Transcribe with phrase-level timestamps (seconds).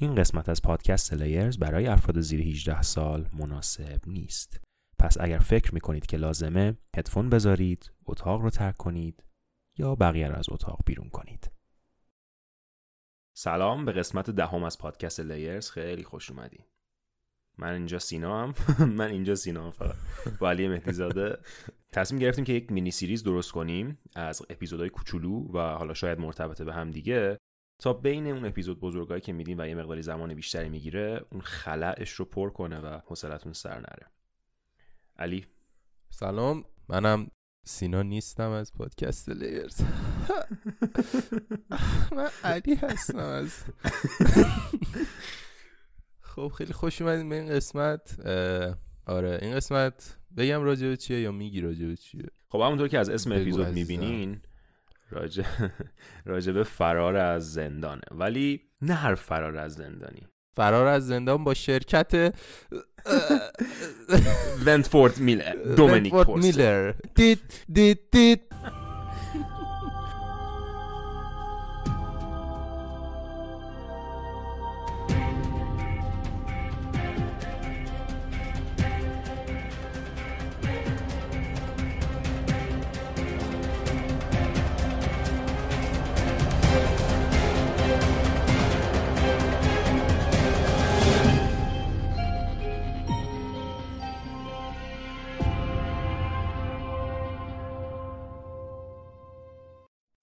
[0.00, 4.60] این قسمت از پادکست لیرز برای افراد زیر 18 سال مناسب نیست.
[4.98, 9.24] پس اگر فکر می‌کنید که لازمه هدفون بذارید، اتاق رو ترک کنید
[9.78, 11.50] یا بقیه رو از اتاق بیرون کنید.
[13.36, 16.64] سلام به قسمت دهم از پادکست لیرز خیلی خوش اومدین.
[17.58, 18.54] من اینجا سینام
[18.98, 19.96] من اینجا سینام فقط
[20.38, 21.38] با علی مهدی زاده
[21.92, 26.62] تصمیم گرفتیم که یک mini series درست کنیم از اپیزودهای کوچولو و حالا شاید مرتبط
[26.62, 27.38] به هم دیگه
[27.80, 32.10] تا بین اون اپیزود بزرگایی که میدیم و یه مقداری زمان بیشتری می‌گیره اون خلعش
[32.10, 34.10] رو پر کنه و حوصلتون سر نره.
[35.18, 35.46] علی؟
[36.10, 36.64] سلام.
[36.88, 37.30] منم
[37.64, 39.80] سینا نیستم از پادکست لیرز.
[42.16, 43.54] من علی هستم از
[46.20, 48.20] خب خیلی خوش اومدین به این قسمت.
[49.06, 53.32] آره این قسمت بگم راجع چیه یا میگی راجع چیه؟ خب همونطور که از اسم
[53.32, 54.40] اپیزود می‌بینین
[56.26, 58.02] راجع به فرار از زندانه.
[58.10, 60.26] ولی نه هر فرار از زندانی.
[60.56, 62.12] فرار از زندان با شرکت
[64.66, 66.92] ونتفورد میلر دومینیک میلر.
[67.14, 67.38] دیت
[67.72, 68.40] دیت دیت.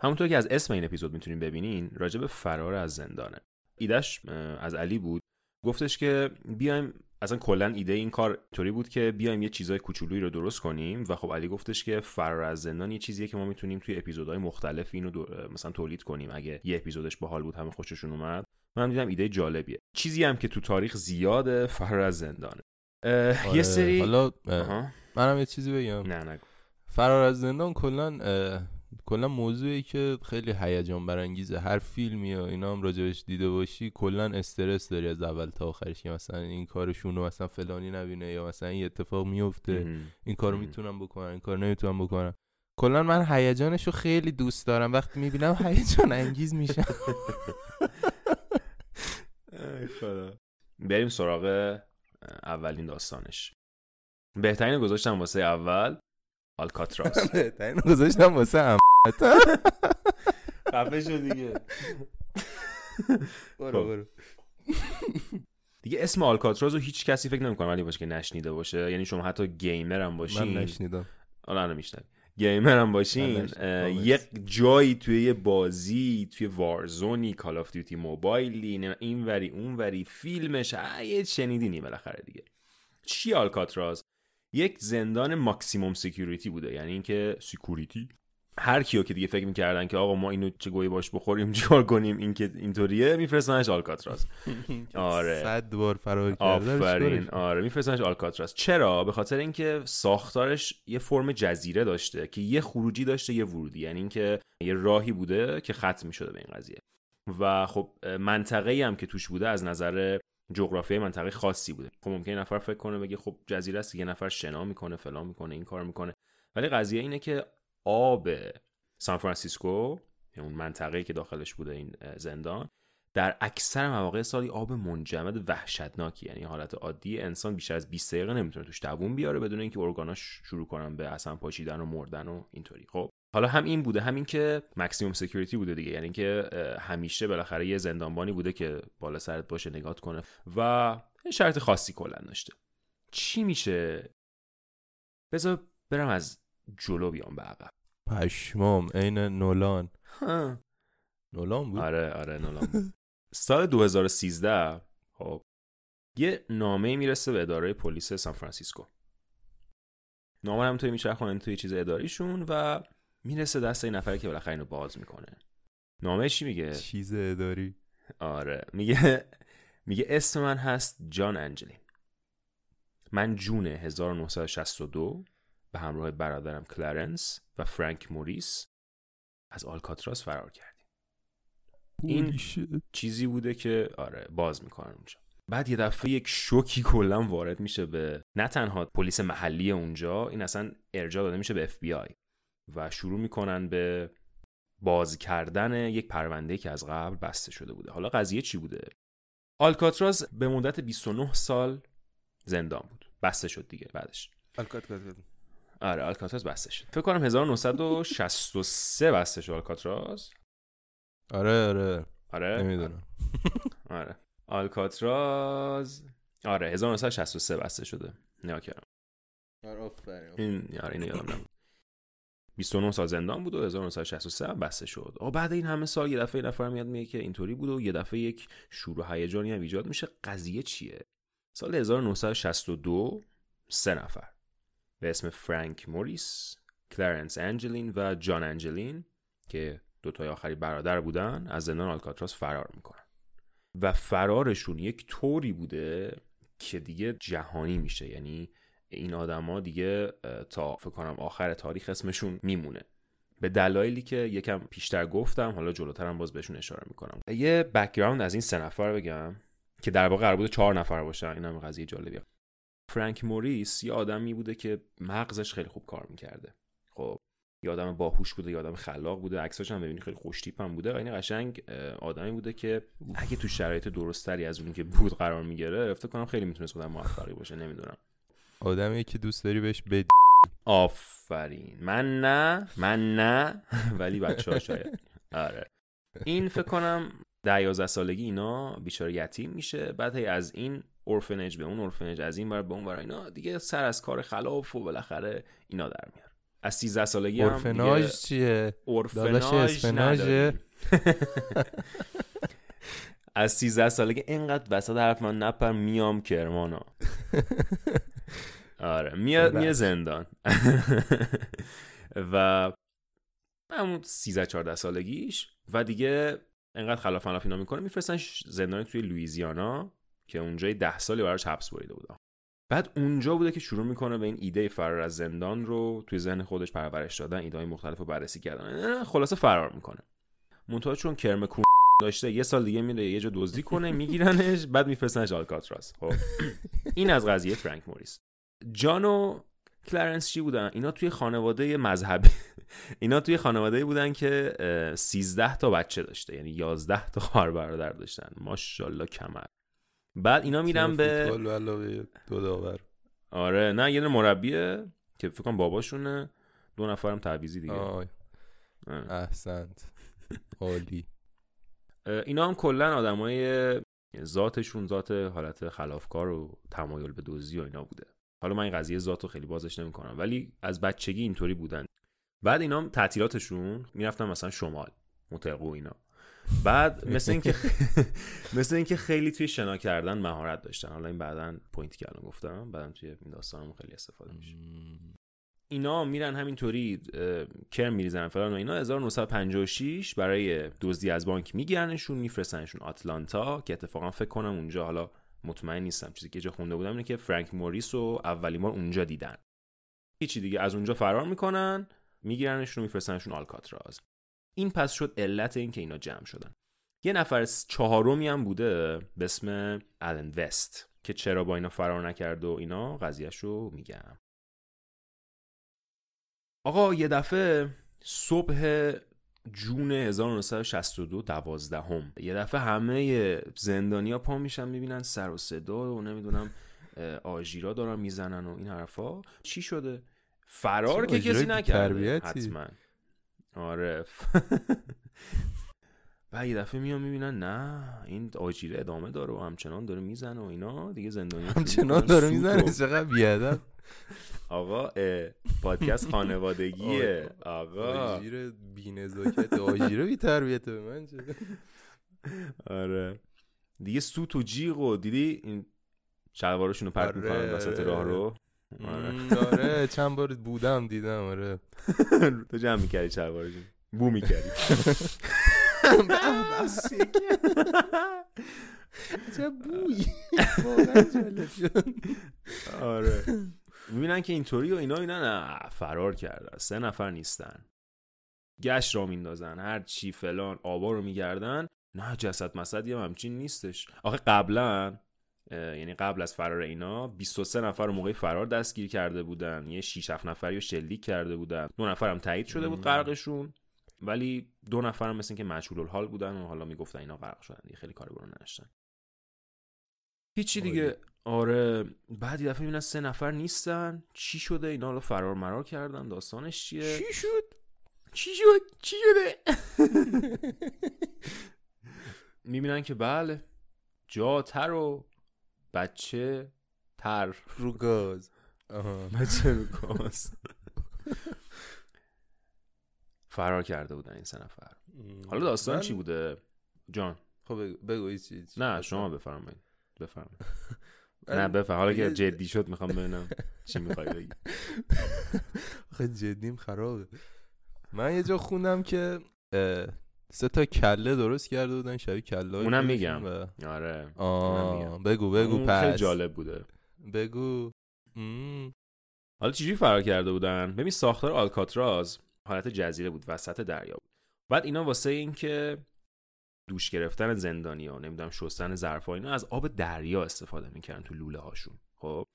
[0.08, 3.38] همونطور که از اسم این اپیزود می‌تونیم ببینین راجع به فرار از زندانه.
[3.78, 4.26] ایدش
[4.60, 5.22] از علی بود.
[5.66, 10.22] گفتش که بیایم اصلا کلا ایده این کار طوری بود که بیایم یه چیزای کوچولویی
[10.22, 13.46] رو درست کنیم و خب علی گفتش که فرار از زندان یه چیزیه که ما
[13.46, 16.30] می‌تونیم توی اپیزودهای مختلف اینو مثلا تولید کنیم.
[16.34, 18.44] اگه یه اپیزودش باحال بود همه خوششون اومد.
[18.78, 19.80] من دیدم ایده جالبیه.
[19.94, 22.62] چیزی هم که تو تاریخ زیاده فرار از زندانه.
[23.04, 23.56] آره.
[23.56, 24.32] یه سری حالا
[25.16, 26.14] منم یه چیزی بگم.
[26.14, 26.46] نه نگو.
[26.88, 28.20] فرار از زندان کلا
[29.10, 31.60] کلا موضوعی که خیلی هیجان برانگیزه.
[31.60, 36.04] هر فیلمی یا اینا هم راجبش دیده باشی کلا استرس داری از اول تا آخرش
[36.04, 40.02] که مثلا این کارشون رو مثلا فلانی نبینه یا مثلا این اتفاق میفته.
[40.26, 42.34] این کارو می‌تونم بکنم این کار نمی‌تونم بکنم
[42.80, 44.94] کلا من هیجانش رو خیلی دوست دارم.
[44.94, 46.84] وقتی می‌بینم هیجان انگیز میشم.
[50.80, 51.78] بریم سراغ
[52.44, 53.54] اولین داستانش.
[54.42, 55.96] بهترین گذاشتم واسه اول
[56.60, 57.32] آلکاتراس.
[57.34, 58.78] بهترین گذاشتم واسه هم.
[60.74, 61.54] خفه شو دیگه.
[63.60, 63.88] برو خب.
[63.88, 64.06] برو.
[65.82, 68.92] دیگه اسم آلکاتراز رو هیچ کسی فکر نمی‌کنه ولی باشه که نشنیده باشه.
[68.92, 70.44] یعنی شما حتی gamer هم باشین.
[70.44, 71.06] من نشنیدم.
[71.48, 72.04] حالا میشنم
[72.38, 73.50] gamer هم باشین.
[74.04, 79.76] یک جایی توی یه بازی توی Warzone ی Call of Duty موبایلی این وری اون
[79.76, 82.44] وری فیلمش یه شنیدینی بالاخره دیگه.
[83.06, 84.04] چی آلکاتراز؟
[84.54, 86.74] یک زندان maximum security بوده.
[86.74, 88.10] یعنی اینکه security
[88.60, 91.84] هر کیو که دیگه فکر می‌کردن که آقا ما اینو چه گوهی باش بخوریم چیکار
[91.84, 94.26] کنیم این که اینطوریه میفرستنش آلکاتراس
[94.94, 95.44] آره.
[95.44, 97.30] صد بار فرار آفرین.
[97.30, 103.06] آره میفرستنش آلکاتراس چرا؟ به خاطر اینکه ساختارش یه فرم جزیره داشته که یه خروجی
[103.06, 103.80] داشته یه ورودی.
[103.80, 106.78] یعنی اینکه یه راهی بوده که ختم می‌شده به این قضیه.
[107.40, 110.18] و خب منطقه هم که توش بوده از نظر
[110.54, 111.90] جغرافیای منطقه خاصی بوده.
[112.04, 115.56] خب ممکنه نفر فکر کنه بگه خب جزیره است یه نفر شنا می‌کنه فلان می‌کنه
[115.56, 116.14] این کار می‌کنه.
[116.56, 117.46] ولی قضیه اینه که
[117.90, 118.30] آب
[119.02, 119.98] سان فرانسیسکو
[120.38, 122.70] اون منطقه‌ای که داخلش بوده این زندان
[123.14, 128.34] در اکثر مواقع سالی آب منجمد وحشتناکی یعنی حالت عادی انسان بیشتر از 20 دقیقه
[128.34, 132.28] نمی‌تونه توش دووم بیاره بدون اینکه organ اش شروع کنن به اصلا پاشیدن و مردن
[132.28, 132.86] و اینطوری.
[132.90, 136.50] خب حالا هم این بوده همین که maximum security بوده دیگه یعنی که
[136.80, 140.22] همیشه بالاخره یه زندانبانی بوده که بالا سرت باشه نگات کنه
[140.58, 141.02] و
[141.34, 142.54] شرط خاصی کلا داشته.
[143.12, 144.10] چی میشه؟
[145.34, 146.40] بذار برم از
[146.78, 147.77] جلو بیام به عقب.
[148.08, 149.90] پشمام عین نولان.
[151.34, 152.94] نولان بود؟ آره آره نولان بود.
[153.34, 154.82] سال 2013
[155.12, 155.42] خب
[156.18, 158.86] یه نامه می‌رسه به اداره پلیس سان فرانسیسکو.
[160.44, 162.82] نامه هم توی میچرخونن توی چیز اداریشون و
[163.24, 165.38] می‌رسه دست این نفری که بالاخره اینو باز می‌کنه.
[166.04, 167.76] نامه چی میگه؟ چیز اداری.
[168.20, 169.30] آره میگه
[169.86, 171.80] میگه اسم من هست جان انجلین
[173.12, 175.26] من June 1962
[175.78, 178.68] به همراه برادرم کلارنس و فرانک موریس
[179.52, 180.86] از آلکاتراس فرار کردیم.
[182.04, 182.40] این
[182.92, 185.20] چیزی بوده که آره باز می‌کنن اونجا.
[185.48, 190.42] بعد یه دفعه یک شوکی کلا وارد میشه به نه تنها پلیس محلی اونجا این
[190.42, 192.10] اصلا ارجاع داده میشه به اف بی آی
[192.76, 194.12] و شروع می‌کنن به
[194.82, 197.92] باز کردن یک پرونده که از قبل بسته شده بوده.
[197.92, 198.90] حالا قضیه چی بوده؟
[199.60, 201.82] آلکاتراز به مدت 29 سال
[202.46, 203.12] زندان بود.
[203.24, 204.32] بسته شد دیگه بعدش.
[205.82, 206.86] آره آلکاتراز بسته شد.
[206.86, 210.30] فکر کنم 1963 بسته شد آلکاتراز.
[211.32, 212.06] آره آره.
[212.34, 213.04] آره؟ نمی‌دونم.
[213.90, 214.16] آره.
[214.48, 216.04] آلکاتراز.
[216.46, 218.14] آره 1963 بسته شده.
[218.44, 218.88] نیا کردم
[219.66, 219.92] آره
[220.38, 221.48] این آره اینو یادم نبود.
[222.56, 225.18] 29 سال زندان بود و 1963 هم بسته شد.
[225.22, 227.92] و بعد این همه سال یه دفعه نفر میاد میگه که اینطوری بود و یه
[227.92, 230.08] دفعه یک شور و هیجانی هم ایجاد میشه.
[230.24, 231.06] قضیه چیه؟
[231.58, 233.24] سال 1962
[233.70, 234.37] سه نفر.
[235.00, 236.56] به اسم فرانک موریس
[236.92, 239.06] کلارنس انجلین و جان انجلین
[239.50, 243.04] که دوتای آخری برادر بودن از زندان آلکاتراس فرار می‌کنن.
[243.82, 246.18] و فرارشون یک طوری بوده
[246.60, 248.10] که دیگه جهانی میشه.
[248.10, 248.50] یعنی
[248.90, 250.14] این آدما دیگه
[250.50, 252.82] تا فکر کنم آخر تاریخ اسمشون میمونه.
[253.42, 257.20] به دلایلی که یکم پیشتر گفتم حالا جلوترم باز بهشون اشاره می‌کنم.
[257.28, 259.36] یه background از این سه نفر بگم
[259.82, 261.28] که در واقع قرار بوده چهار نفر باشن.
[261.30, 262.22] این هم قضیه جالبیه.
[262.90, 266.54] فرانک موریس یه آدمی بوده که مغزش خیلی خوب کار می‌کرده.
[266.96, 267.20] خب
[267.64, 269.40] یه آدم باهوش بوده یه آدم خلاق بوده.
[269.40, 270.96] عکساش هم ببینی خیلی خوش هم بوده.
[270.96, 271.64] این قشنگ
[272.00, 272.82] آدمی بوده که
[273.16, 277.34] اگه تو شرایط درستری از اون که بود قرار می‌گرفت کنم خیلی می‌تونست آدم موفقی
[277.34, 277.98] باشه نمی‌دونم.
[278.60, 280.06] آدمی که دوست داری بهش بد
[280.66, 281.78] آفرین.
[281.82, 283.64] من نه من نه
[284.00, 285.00] ولی بچه ها شاید.
[285.34, 285.72] آره.
[286.26, 287.12] این فکر کنم
[287.44, 289.92] ده یازده سالگی اینا بیچاره یتیم میشه.
[289.92, 293.30] بعد هی از این اورفنج به اون اورفنج از این بر به اون بر اینا
[293.30, 296.28] دیگه سر از کار خلاف و بالاخره اینا در میار.
[296.64, 298.74] از 13 سالگی هم اورفناژ دیگه چیه
[299.92, 300.60] نداریم.
[303.36, 306.86] از 13 سالگی اینقدر وسط حرف من نپر میام کرمانا.
[308.80, 310.26] آره میاد میره زندان.
[312.34, 312.72] و
[313.72, 316.38] همون 13 14 سالگیش و دیگه
[316.76, 319.92] انقدر خلاف خلاف اینا می‌کنه میفرستن زندانی توی لویزیانا
[320.28, 322.16] که اونجا 10 سالی براش حبس بریده بودن
[322.70, 326.44] بعد اونجا بوده که شروع می‌کنه به این ایده فرار از زندان رو توی ذهن
[326.44, 329.04] خودش پرورش دادن ایده های مختلف رو بررسی کردن.
[329.04, 330.00] خلاصه فرار می‌کنه.
[330.70, 331.64] منتها چون کرم کون
[332.02, 335.94] داشته یه سال دیگه میره یه جا دزدی کنه میگیرنش بعد میفرستنش آلکاتراس.
[336.00, 336.14] خب
[336.96, 338.20] این از قضیه فرانک موریس.
[338.72, 339.40] جان و
[339.86, 342.30] کلارنس چی بودن؟ اینا توی خانواده مذهبی
[343.00, 344.54] اینا توی خانواده بودن که
[344.98, 348.30] 13 تا بچه داشته یعنی 11 تا خواهر برادر داشتن.
[348.38, 349.44] ماشاءالله کمر.
[350.18, 351.38] بعد اینا میرن به
[352.28, 352.80] دو داور؟
[353.32, 354.86] آره نه یه مربیه
[355.20, 356.30] که فکر کنم باباشونه.
[356.78, 357.74] دو نفرم تعویزی دیگه.
[357.74, 358.06] آه.
[359.10, 359.92] احسنت.
[360.62, 361.06] عالی.
[362.06, 363.82] اینا هم کلا آدمای
[364.24, 368.06] ذاتشون ذات حالت خلافکار و تمایل به دزدی و اینا بوده.
[368.42, 371.86] حالا من این قضیه ذات رو خیلی بازش نمی‌کنم ولی از بچگی اینطوری بودن.
[372.44, 374.92] بعد اینا تعطیلاتشون می‌رفتن مثلا شمال
[375.32, 375.96] متقو اینا.
[376.64, 377.56] بعد مثل اینکه
[378.58, 380.90] مثل اینکه خیلی توی شنا کردن مهارت داشتن.
[380.90, 384.56] حالا این بعدا پوینتی که الان گفتم بعدم توی این داستانم خیلی استفاده میشه.
[385.70, 387.02] اینا میرن همینطوری
[387.72, 388.76] کرم میریزن فلان و اینا.
[388.76, 395.12] 1956 برای دزدی از بانک میگیرنشون میفرستنشون آتلانتا که اتفاقا فکر کنم اونجا حالا
[395.44, 396.12] مطمئن نیستم.
[396.14, 399.36] چیزی که جا خونده بودم اینه که فرانک موریس رو اولین بار اونجا دیدن.
[400.22, 400.60] هیچی دیگه.
[400.60, 401.88] از اونجا فرار می‌کنن
[402.24, 404.00] میگیرنشون و میفرستنشون آلکاتراز.
[404.58, 406.54] این پس شد علت این که اینا جمع شدن.
[407.04, 412.44] یه نفر چهارمی هم بوده به اسم آلن وست که چرا با اینا فرار نکرد
[412.44, 414.18] و اینا قضیهش رو میگم.
[416.66, 417.70] آقا یه دفعه
[418.04, 418.92] صبح
[419.52, 422.14] جون 1962 دوازدهم.
[422.18, 426.52] یه دفعه همه زندانیا پا میشن می‌بینن سر و صدا و نمی‌دونم
[427.24, 429.22] آژیرا دارن می‌زنن و این حرفا.
[429.44, 430.02] چی شده؟
[430.46, 432.68] فرار که کسی نکرده حتما.
[433.56, 434.06] آره.
[436.34, 440.44] و یه دفعه میان می‌بینن نه این آجیره ادامه داره و همچنان داره می‌زنه و
[440.44, 440.92] اینا.
[440.92, 442.72] دیگه زندانی همچنان داره می‌زنه.
[442.72, 443.60] چقدر بیادم
[444.50, 444.90] آقا
[445.64, 447.30] پادکست خانوادگیه.
[447.42, 451.18] آقا آجیر بی نزاکت آجیره بی تربیت به من چه
[452.68, 453.20] آره.
[453.84, 455.66] دیگه سوت و جیغ و دیدی این
[456.34, 458.34] شلوارشون رو پرت می‌کنن وسط راه رو؟
[458.86, 459.36] آره.
[459.36, 461.60] آره چند بار بودم دیدم آره.
[462.50, 464.50] تو جمع می‌کردی شلوارشون بو می‌کردی.
[469.38, 470.06] چه بوی.
[472.82, 473.24] آره.
[473.90, 476.58] می‌بینن که اینطوری و اینا اینا نه فرار کرده.
[476.58, 477.66] سه نفر نیستن.
[478.64, 479.60] گشت را میندازن.
[479.60, 481.68] هر چی فلان آبا رو میگردن.
[481.96, 483.88] نه جسد مسد یه همچین نیستش.
[484.04, 485.00] آخه قبلا
[485.52, 489.68] یعنی قبل از فرار اینا 23 نفر رو موقع فرار دستگیر کرده بودن.
[489.68, 491.70] یه 6 7 نفری رو شلیک کرده بودن.
[491.78, 493.54] دو نفر هم تایید شده بود غرقشون.
[494.02, 497.58] ولی دو نفر هم مثل که مجهول الحال بودن و حالا می‌گفتن اینا غرق شدن
[497.76, 498.70] خیلی کاری برون نداشتن.
[500.36, 500.98] هیچی دیگه.
[501.24, 501.84] آره.
[502.10, 504.04] بعد یه دفعه می‌بینن سه نفر نیستن.
[504.14, 507.54] چی شده اینا حالا فرار مرار کردن؟ داستانش چیه؟ چی شد؟
[508.14, 509.38] چی شد؟ چی شده؟
[512.44, 513.44] می‌بینن که بله
[514.08, 515.06] جا تر و
[515.78, 516.52] بچه
[516.98, 517.36] تر.
[517.58, 518.30] رو گاز.
[519.22, 520.32] بچه رو گاز.
[523.30, 524.72] فرار کرده بودن این سه نفر.
[525.30, 526.38] حالا داستان من- چی بوده؟
[526.92, 527.18] جان.
[527.44, 529.62] خب بگو چیز نه شما بفرمایید.
[530.00, 530.42] بفرمایید.
[531.28, 531.98] نه بفرمایید.
[532.00, 533.30] حالا که جدی شد می‌خوام ببینم
[533.66, 534.30] چی می‌خوای بگی.
[535.92, 537.08] آخه جدیم خرابه.
[537.94, 539.20] من یه جا خوندم که
[540.32, 543.26] سه تا کله درست کرده بودن شبیه کله اونم میگم.
[543.66, 544.92] آره اونم میگم.
[544.92, 545.84] آه بگو بگو اون پس.
[545.84, 546.66] خیلی جالب بوده.
[547.14, 547.72] بگو.
[548.16, 548.74] مم.
[549.42, 554.12] حالا چجوری فرار کرده بودن؟ ببین ساختار آلکاتراز حالت جزیره بود وسط دریا بود.
[554.50, 555.78] بعد اینا واسه اینکه
[556.70, 561.40] دوش گرفتن زندانی ها نمی‌دونم شستن ظرفا اینا از آب دریا استفاده می‌کردن تو لوله
[561.40, 562.28] هاشون خب؟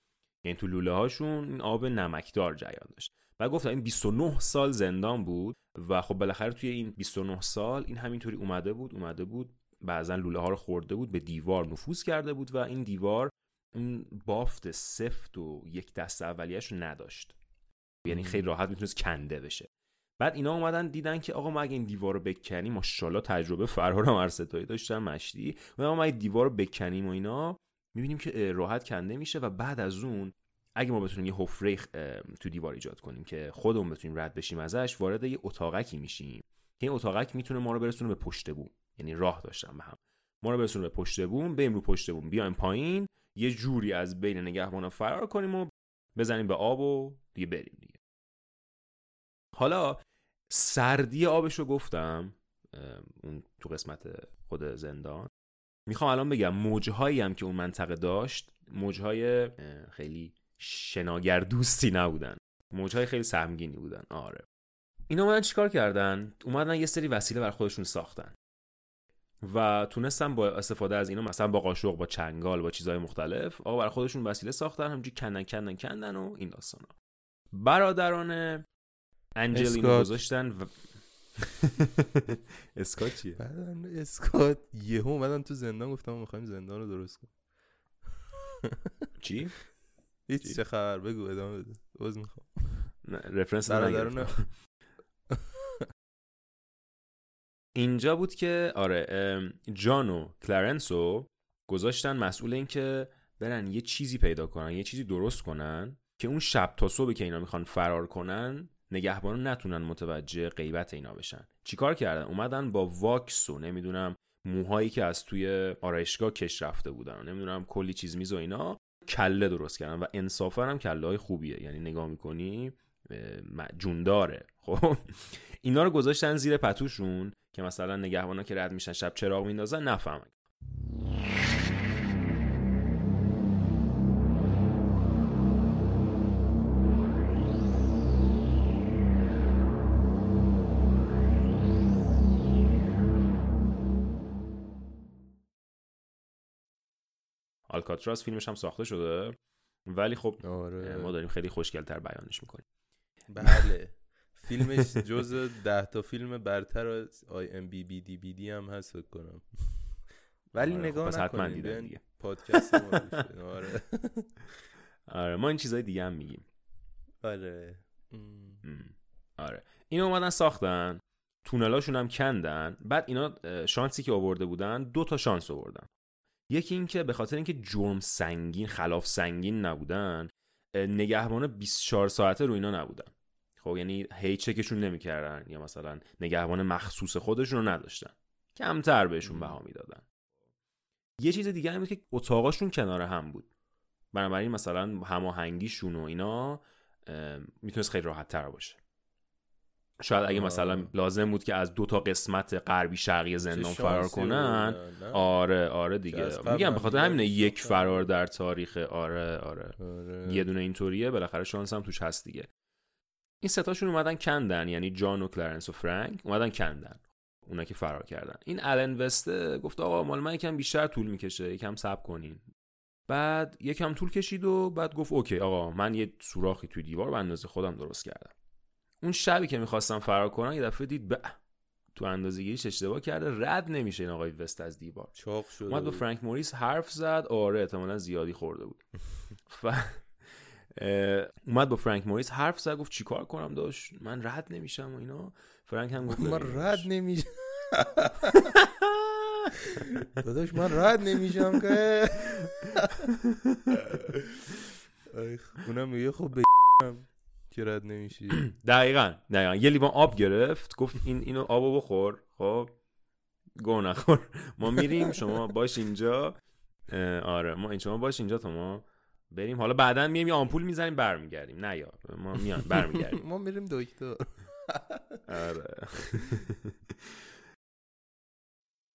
[0.44, 3.12] یعنی تو لوله هاشون این آب نمکدار جریان داشت.
[3.42, 5.54] و گفتم این 29 سال زندان بود
[5.88, 10.38] و خب بالاخره توی این 29 سال این همینطوری اومده بود اومده بود بعضا لوله
[10.38, 13.30] ها رو خورده بود به دیوار نفوذ کرده بود و این دیوار
[13.75, 17.34] اون بافت سفت و یک دست اولیش رو نداشت.
[18.08, 19.68] یعنی خیلی راحت می‌تونست کنده بشه.
[20.20, 24.04] بعد اینا اومدن دیدن که آقا ما اگه این دیوار رو بکنیم ماشاءالله تجربه فرار
[24.04, 25.56] هم هر ستایی داشتن مشتی.
[25.78, 27.56] و ما اگه دیوار رو بکنیم و اینا
[27.96, 30.32] می‌بینیم که راحت کنده میشه و بعد از اون
[30.76, 31.76] اگه ما بتونیم یه حفره
[32.41, 36.41] تو دیوار ایجاد کنیم که خودمون بتونیم رد بشیم ازش وارد یه اتاقکی میشیم.
[36.81, 38.71] که این اتاقک می‌تونه ما رو برسونه به پشت بوم.
[38.99, 39.97] یعنی راه داشتن به هم.
[40.45, 42.31] ما رو برسونه به پشت بوم بریم رو پشت بوم.
[42.31, 43.07] بیایم پایین
[43.38, 45.69] یه جوری از بین نگهبانا فرار کنیم و
[46.19, 47.95] بزنیم به آب و دیگه بریم دیگه.
[49.57, 50.00] حالا
[50.52, 52.35] سردی آبش رو گفتم
[53.23, 55.29] اون تو قسمت خود زندان.
[55.88, 59.50] می‌خوام الان بگم موجهایی هم که اون منطقه داشت موجهای
[59.91, 62.37] خیلی شناگر دوستی نبودن.
[62.73, 64.02] موجهای خیلی سهمگینی بودن.
[64.11, 64.45] آره.
[65.09, 68.35] اینا اومدن چیکار کردن؟ اومدن یه سری وسیله بر خودشون ساختن.
[69.54, 73.76] و تونستن با استفاده از اینا مثلا با قاشق با چنگال با چیزهای مختلف آقا
[73.76, 76.88] بر خودشون وسیله ساختن همینجوری کندن کندن کندن و این داستانا.
[77.52, 78.64] برادران
[79.37, 80.00] انجلینا اسکات.
[80.00, 80.64] گذاشتن و...
[82.76, 84.59] اسکات چیه؟ بعدن اسکات.
[84.75, 87.33] یهو اومدن تو زندان گفتم ما می‌خوایم زندان رو درست کنیم.
[89.21, 89.50] چی؟
[90.33, 91.73] هیچ چه خبر بگو ادامه بده.
[92.01, 92.47] عذر می‌خوام.
[93.09, 94.47] نه رفرنس رو نگرفتم.
[97.77, 99.07] اینجا بود که آره
[99.73, 101.27] جان و کلارنسو
[101.71, 103.09] گذاشتن مسئول این که
[103.39, 107.25] برن یه چیزی پیدا کنن یه چیزی درست کنن که اون شب تا صبح که
[107.25, 111.47] اینا می‌خوان فرار کنن نگهبانو نتونن متوجه غیبت اینا بشن.
[111.65, 117.15] چیکار کردن؟ اومدن با واکس و نمی‌دونم موهایی که از توی آرایشگاه کش رفته بودن
[117.19, 121.16] و نمی‌دونم کلی چیز میز و اینا کله درست کردن و انصافا هم کله های
[121.16, 121.62] خوبیه.
[121.62, 122.73] یعنی نگاه می‌کنی
[123.78, 124.47] جونداره.
[124.61, 124.97] خب
[125.61, 130.26] اینا رو گذاشتن زیر پتوشون که مثلا نگهبانا که رد میشن شب چراغ میندازن نفهمن.
[147.83, 149.39] آلکاتراس فیلمش هم ساخته شده؟
[149.87, 150.97] ولی خب آره.
[150.97, 152.67] ما داریم خیلی خوشگلتر بیانش می‌کنیم.
[153.29, 153.89] بله.
[154.49, 158.71] فیلمش جز ده تا فیلم برتر از آی ام بی بی دی بی دی هم
[158.71, 159.43] هست فکر کنم.
[160.55, 162.01] ولی آره، خب نگاه حتما نکنید بیاین دیگه.
[162.19, 162.75] پادکست.
[162.75, 163.83] آره.
[165.07, 166.45] آره ما این چیزای دیگه هم میگیم.
[167.23, 167.79] آره.
[169.39, 169.62] آره.
[169.89, 170.99] اینا اومدن ساختن.
[171.45, 172.77] تونلاشون هم کندن.
[172.81, 173.37] بعد اینا
[173.67, 175.87] شانسی که آورده بودن دو تا شانس آوردن.
[176.52, 180.28] یکی این که به خاطر اینکه جرم سنگین خلاف سنگین نبودن
[180.75, 183.12] نگهبان 24 ساعته رو اینا نبودن.
[183.56, 188.11] خب یعنی هی چکشون نمی‌کردن یا مثلا نگهبان مخصوص خودشون رو نداشتن.
[188.56, 190.02] کمتر بهشون بها می‌دادن.
[191.21, 193.50] یه چیز دیگه هم بود که اتاقاشون کنار هم بود.
[194.12, 196.61] بنابراین مثلا هماهنگیشون و اینا
[197.62, 198.76] می‌تونست خیلی راحت تر باشه.
[200.02, 200.40] شاید اگه.
[200.40, 204.75] مثلا لازم بود که از دو تا قسمت غربی شرقی زندان فرار کنن؟
[205.12, 206.52] آره آره که دیگه.
[206.52, 207.61] میگم هم به خاطر دیگه همینه یک.
[207.61, 208.76] فرار در تاریخ.
[208.76, 209.71] آره آره.
[209.80, 210.32] آره.
[210.35, 212.49] یه دونه اینطوریه بالاخره شانس هم توش هست دیگه.
[213.42, 217.00] این ستاشون اومدن کندن یعنی جان و کلارنس و فرانک اومدن کندن.
[217.47, 218.35] اونا که فرار کردن.
[218.44, 222.40] این الن وسته گفت آقا مال من یکم بیشتر طول می‌کشه یکم صبر کنین.
[223.09, 227.16] بعد یکم طول کشید و بعد گفت okay آقا من یه سوراخی توی دیوار به
[227.16, 228.35] اندازه خودم درست کردم.
[229.02, 231.21] اون شبی که می‌خواستم فرار کنن یه دفعه دید به
[231.94, 235.09] تو اندازه‌گیریش اشتباه کرده رد نمیشه این آقای وست از دیوار.
[235.12, 235.90] چاق شده اومد با.
[235.90, 238.85] فرانک موریس حرف زد آره احتمالا زیادی خورده بود.
[239.62, 239.66] ف...
[241.47, 245.32] اومد با فرانک موریس حرف زد گفت چیکار کنم داشت؟ من رد نمیشم و اینا.
[245.64, 247.28] فرانک هم گفت من رد نمیشم.
[250.14, 252.04] داداش من رد نمیشم که.
[255.66, 256.42] اونم میگه خب به
[257.52, 258.28] که رد نمیشی.
[258.66, 259.14] دقیقا.
[259.32, 259.54] دقیقا.
[259.54, 262.21] یه لیوان آب گرفت گفت این اینو آبو بخور.
[262.38, 262.71] خب
[263.62, 264.28] گو نخور.
[264.59, 266.35] ما میریم شما باش اینجا.
[267.23, 267.54] آره.
[267.54, 268.85] ما این شما باش اینجا تا ما
[269.30, 269.59] بریم.
[269.59, 271.64] حالا بعدا میایم یه آمپول می‌زنیم برمیگردیم.
[271.64, 273.23] نه یا ما میان برمیگردیم.
[273.30, 274.14] ما میریم دکتر.
[275.28, 275.87] آره.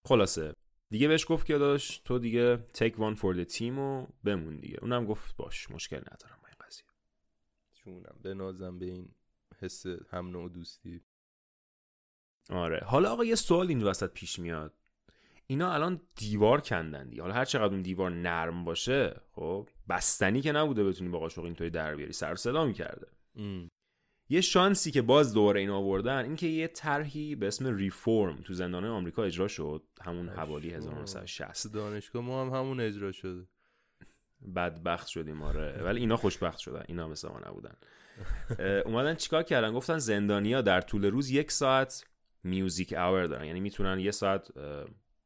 [0.08, 0.54] خلاصه.
[0.92, 4.78] دیگه بهش گفت که داشت تو دیگه take one for the team و بمون دیگه.
[4.82, 6.38] اونم گفت باش مشکل ندارم.
[7.88, 9.10] چونم بنازم به این
[9.60, 11.02] حس هم نوع دوستی.
[12.50, 12.80] آره.
[12.86, 14.74] حالا آقا یه سوال این وسط پیش میاد.
[15.48, 17.22] اینا الان دیوار کندن دیگه.
[17.22, 21.70] حالا هر چقدر اون دیوار نرم باشه خب بستنی که نبوده بتونی با قاشق اینطوری
[21.70, 22.14] در بیاری.
[22.14, 23.08] سر صدا می‌کرده.
[23.36, 23.70] ام.
[24.30, 28.54] یه شانسی که باز دوباره این آوردن این که یه طرحی به اسم ریفورم تو
[28.54, 29.84] زندان آمریکا اجرا شد.
[30.02, 30.78] همون حوالی پشما.
[30.78, 33.48] 1960 تو دانشگاه ما هم همون اجرا شده.
[34.56, 35.82] بدبخت شدیم آره.
[35.84, 37.74] ولی اینا خوشبخت شدن اینا مثل ما نبودن.
[38.86, 42.06] اومدن چیکار کردن؟ گفتن زندانیا در طول روز یک ساعت
[42.44, 43.46] میوزیک اور دارن.
[43.46, 44.48] یعنی می‌تونن یه ساعت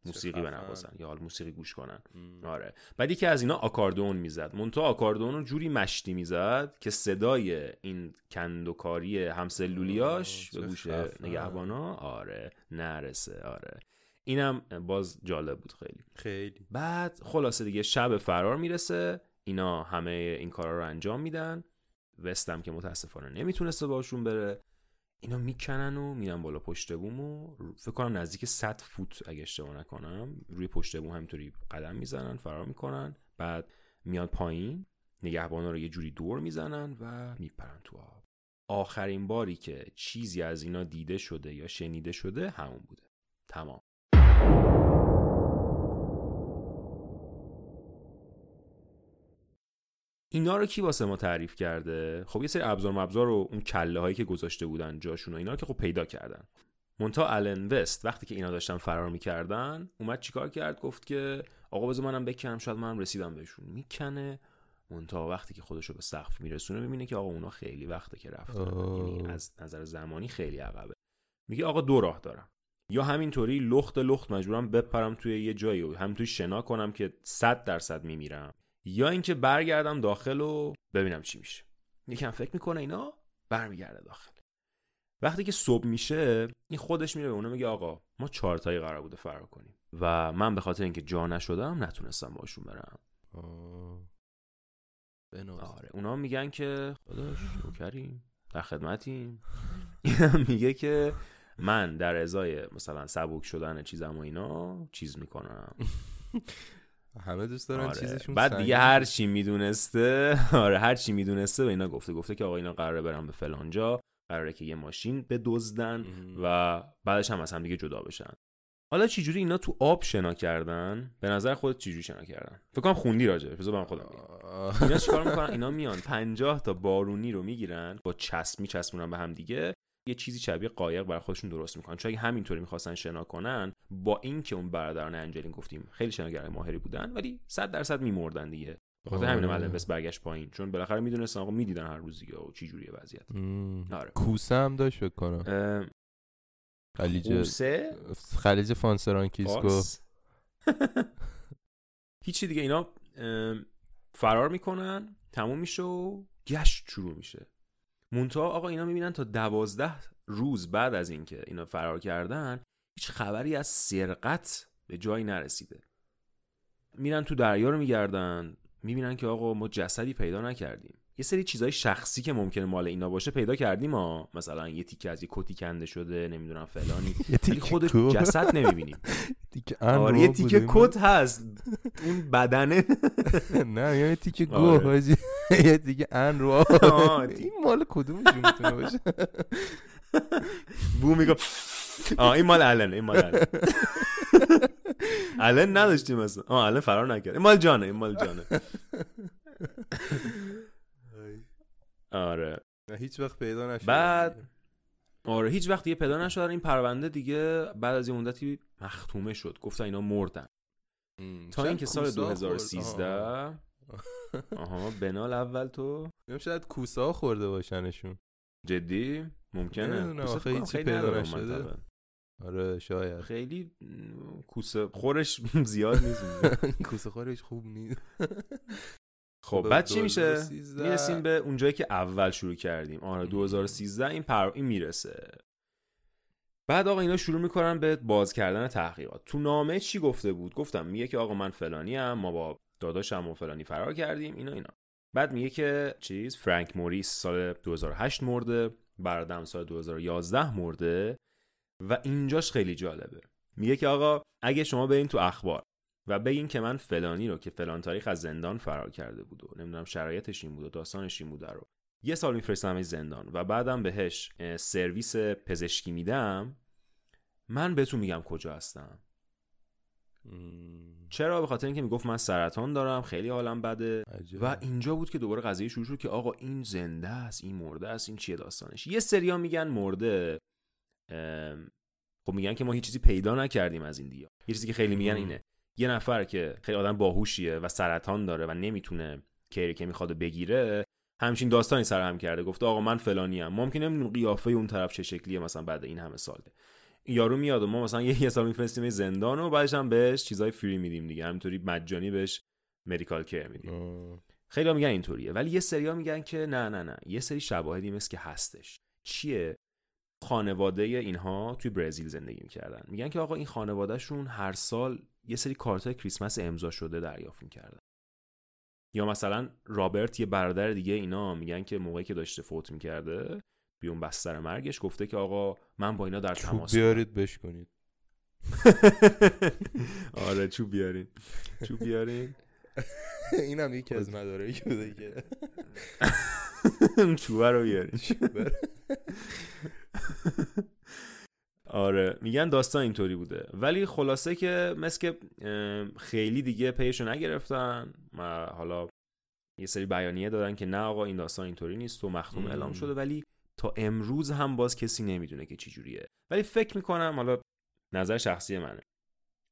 [0.06, 0.42] موسیقی.
[0.42, 2.00] بنوازن یا حال موسیقی گوش کنن.
[2.16, 2.46] ام.
[2.46, 2.74] آره.
[2.98, 4.56] بعد یکی از اینا آکاردون می‌زد.
[4.56, 10.88] مونتا آکاردون رو جوری مشتی می‌زد که صدای این کندوکاری همسلولیاش به گوش.
[11.20, 13.42] نگهبانا آره نرسه.
[13.44, 13.80] آره.
[14.24, 16.04] اینم باز جالب بود خیلی.
[16.16, 16.68] خیلی.
[16.72, 21.64] بعد خلاصه دیگه شب فرار می‌رسه اینا همه این کارا رو انجام میدن.
[22.20, 24.62] وستم که متاسفانه نمی‌تونسته باشون بره.
[25.20, 29.78] اینا می‌کنن و میرن بالا پشت بوم و فکر کنم نزدیک 100 فوت اگه اشتباه
[29.78, 33.16] نکنم روی پشت بوم همینطوری قدم می‌زنن فرار می‌کنن.
[33.38, 33.72] بعد
[34.06, 34.86] میان پایین
[35.24, 38.24] نگهبانا رو یه جوری دور می‌زنن و میپرن تو آب.
[38.68, 43.04] آخرین باری که چیزی از اینا دیده شده یا شنیده شده همون بوده.
[43.48, 43.82] تمام.
[50.34, 54.00] اینا رو کی واسه ما تعریف کرده؟ خب یه سری ابزار مبزار رو اون کله
[54.00, 56.44] هایی که گذاشته بودن جاشون و اینا رو که خب پیدا کردن.
[57.00, 61.88] مونتا الن وست وقتی که اینا داشتن فرار می‌کردن اومد چیکار کرد؟ گفت که آقا
[61.88, 63.66] بذار منم بکنم شاید منم رسیدم بهشون.
[63.66, 64.40] می‌کنه.
[64.90, 68.30] مونتا وقتی که خودش رو به سقف میرسونه می‌بینه که آقا اونا خیلی وقته که
[68.30, 68.62] رفتن.
[68.98, 70.94] یعنی از نظر زمانی خیلی عقبه.
[71.50, 72.50] میگه آقا دو راه دارم.
[72.90, 77.64] یا همینطوری لخت لخت مجبورم بپرم توی یه جایی و همینطوری شنا کنم که صد
[77.64, 78.54] درصد میمیرم.
[78.86, 81.64] یا اینکه برگردم داخل و ببینم چی میشه.
[82.08, 83.14] یکم فکر می‌کنه اینا
[83.50, 84.32] برمیگرده داخل.
[85.22, 89.02] وقتی که صبح میشه این خودش میره به اونا میگه آقا ما چهار تایی قرار
[89.02, 89.76] بوده فرار کنیم.
[89.94, 93.00] و من به خاطر اینکه جا نشدم نتونستم باشون برم.
[95.60, 99.42] آره اونا میگن که داداش نوکریم در خدمتیم.
[100.48, 101.14] میگه که
[101.58, 105.76] من در ازای مثلا سبک شدن چیزم و اینا چیز می‌کنم.
[107.20, 108.00] همه دوست دارن آره.
[108.00, 112.14] چیزشون بعد دیگه هر چی می‌دونسته آره هر چی می‌دونسته به اینا گفته.
[112.14, 114.00] گفته که آقا اینا قراره برن به فلانجا
[114.32, 116.36] قراره که یه ماشین بدزدن مهم.
[116.44, 118.34] و بعدش هم از هم دیگه جدا بشن.
[118.94, 122.94] حالا چجوری اینا تو آب شنا کردن؟ به نظر خودت چجوری شنا کردن؟ فکر کنم
[122.94, 124.06] خوندی راجع بذار من خودم.
[124.82, 129.34] اینا چیکار می‌کنن؟ اینا میان 50 تا بارونی رو می‌گیرن با چسب میچسبونن به هم
[129.34, 129.74] دیگه
[130.08, 131.96] یه چیزی شبیه قایق برای خودشون درست می‌کنن.
[131.96, 136.78] چون اگه همینطوری می‌خواستن شنا کنن با اینکه اون برادران انجلین گفتیم خیلی شناگرای ماهری
[136.78, 138.78] بودن ولی 100 درصد میمردن دیگه.
[139.04, 139.58] به خاطر همین آره.
[139.58, 140.50] ملن بس برگشت پایین.
[140.50, 143.32] چون بالاخره می‌دونستن آقا می‌دیدن هر روز دیگه و چی جوریه وضعیت.
[143.94, 144.12] آره.
[144.16, 145.90] کوسه هم داشت فکر کنم.
[146.98, 147.44] خلیج
[148.38, 149.82] خلیج فانسرانکیسکو.
[152.26, 152.94] هیچی دیگه اینا
[154.16, 157.48] فرار می‌کنن تموم میشه و گشت شروع میشه.
[158.12, 159.96] مونتا آقا اینا می‌بینن تا دوازده
[160.28, 162.64] روز بعد از اینکه اینا فرار کردن
[163.00, 165.84] هیچ خبری از سرقت به جایی نرسیده.
[166.98, 171.01] میرن تو دریا رو میگردن می‌بینن که آقا ما جسدی پیدا نکردیم.
[171.18, 174.30] یه سری چیزای شخصی که ممکنه مال اینا باشه پیدا کردیم ها.
[174.34, 177.16] مثلا یه تیکه از یه کتی کنده شده نمی‌دونم فلانی.
[177.48, 178.98] ولی خود جسد نمی‌بینیم.
[179.82, 181.46] آره یه تیکه کت هست.
[182.06, 182.86] اون بدنه.
[183.76, 184.58] نه یه تیکه گوه.
[184.58, 184.84] آره.
[184.84, 185.16] حاجی
[185.52, 186.64] یه تیکه ان رو
[187.38, 189.00] این مال کدومشون می‌تونه باشه؟
[191.02, 191.36] بو میگه
[192.18, 193.46] آه این مال الن این مال الن
[195.40, 198.44] الن نداشتیم مثلا آه الن فرار نکرد این مال جانه این مال جانه.
[202.12, 202.66] آره.
[203.00, 204.50] هیچ وقت پیدا نشد بعد
[205.26, 209.58] آره هیچ وقت دیگه پیدا نشد این پرونده دیگه بعد از یه مدتی مختومه شد.
[209.62, 210.46] گفتن اینا مردن.
[211.52, 213.60] تا اینکه سال 2013
[214.56, 214.92] آها.
[215.02, 216.10] بنال اول تو.
[216.40, 218.18] شاید کوسا خورده باشنشون.
[218.68, 220.26] جدی؟ ممکنه.
[220.26, 221.78] خیلی چی پیدا نشده.
[222.46, 223.22] آره شاید.
[223.22, 223.72] خیلی
[224.48, 226.24] کوسه خورش زیاد نیست.
[226.90, 228.02] کوسه خورش خوب نیست.
[229.44, 233.00] خب بعد چی میشه؟ می‌رسیم به اونجایی که اول شروع کردیم.
[233.00, 234.52] آره 2013 این پر...
[234.54, 235.32] این می‌رسه.
[236.68, 239.22] بعد آقا اینا شروع می‌کنن به باز کردن تحقیقات.
[239.26, 243.28] تو نامه چی گفته بود؟ گفتم میگه که آقا من فلانی هم ما با داداشم
[243.28, 244.70] و فلانی فرار کردیم اینا اینا.
[245.14, 251.18] بعد میگه که چیز؟ فرانک موریس سال 2008 مرده برادرم سال 2011 مرده
[251.90, 253.22] و اینجاش خیلی جالبه.
[253.58, 255.64] میگه که آقا اگه شما برین تو اخبار
[256.08, 259.48] و بگین که من فلانی رو که فلان تاریخ از زندان فرار کرده بود و
[259.56, 261.68] نمی‌دونم شرایطش این بود و داستانش این بوده رو.
[262.04, 266.58] یه سال میفرستم زندان و بعدم بهش سرویس پزشکی میدم.
[267.50, 269.00] من بهتون میگم کجا هستم.
[271.10, 274.04] چرا؟ به خاطر اینکه می‌گفت من سرطان دارم خیلی حالم بده.
[274.42, 277.88] و اینجا بود که دوباره قضیه شروع شد که آقا این زنده است این مرده
[277.88, 280.40] است این چیه داستانش؟ یه سریا میگن مرده.
[282.26, 284.28] خب میگن که ما هیچ چیزی پیدا نکردیم از این دیگه.
[284.48, 285.42] یه چیزی که خیلی میگن اینه.
[285.78, 290.84] یه نفر که خیلی آدم باهوشیه و سرطان داره و نمی‌تونه کری که می‌خواد بگیره
[291.22, 292.44] همچین داستانی سرهم کرده.
[292.44, 293.54] گفته آقا من فلانی ام.
[293.54, 296.52] ممکنه نمی‌دونم قیافه اون طرف چه شکلیه مثلا بعد این همه ساله.
[297.06, 300.78] یارو میاد و ما مثلا یه سال میفرستیم زندان و بعدش هم بهش چیزای فری
[300.78, 301.26] میدیم دیگه.
[301.26, 302.42] همینطوری مجانی بهش
[302.86, 303.72] مدیکال کیر میدیم.
[304.48, 305.32] خیلی میگن اینطوریه.
[305.32, 306.98] ولی یه سریا میگن که نه نه نه.
[307.06, 308.80] یه سری شواهدی مثل که هستش.
[309.04, 309.56] چیه؟
[310.24, 312.84] خانواده اینها توی برزیل زندگی می‌کردن.
[312.88, 317.80] میگن که آقا این خانوادهشون هر سال یه سری کارت کریسمس امضا شده دریافت می‌کردن.
[318.94, 323.42] یا مثلا رابرت یه برادر دیگه اینا میگن که موقعی که داشته فوت می‌کرده
[323.82, 327.68] بیون بستر مرگش گفته که آقا من با اینا در تماس بیارید بشکنید.
[330.28, 331.08] آره چوب بیارین.
[331.68, 332.36] چوب بیارین.
[333.34, 335.24] اینم یکی از مدارکی بوده که.
[337.22, 338.00] چوبه رو بیارین.
[341.74, 343.50] آره میگن داستان اینطوری بوده.
[343.54, 345.18] ولی خلاصه که مثل که
[345.98, 348.88] خیلی دیگه پیشو نگرفتن و حالا
[349.60, 352.94] یه سری بیانیه دادن که نه آقا این داستان اینطوری نیست و مختوم اعلام شده.
[352.94, 353.24] ولی
[353.58, 357.42] تا امروز هم باز کسی نمی‌دونه که چی جوریه ولی فکر می‌کنم حالا
[357.94, 358.82] نظر شخصی منه.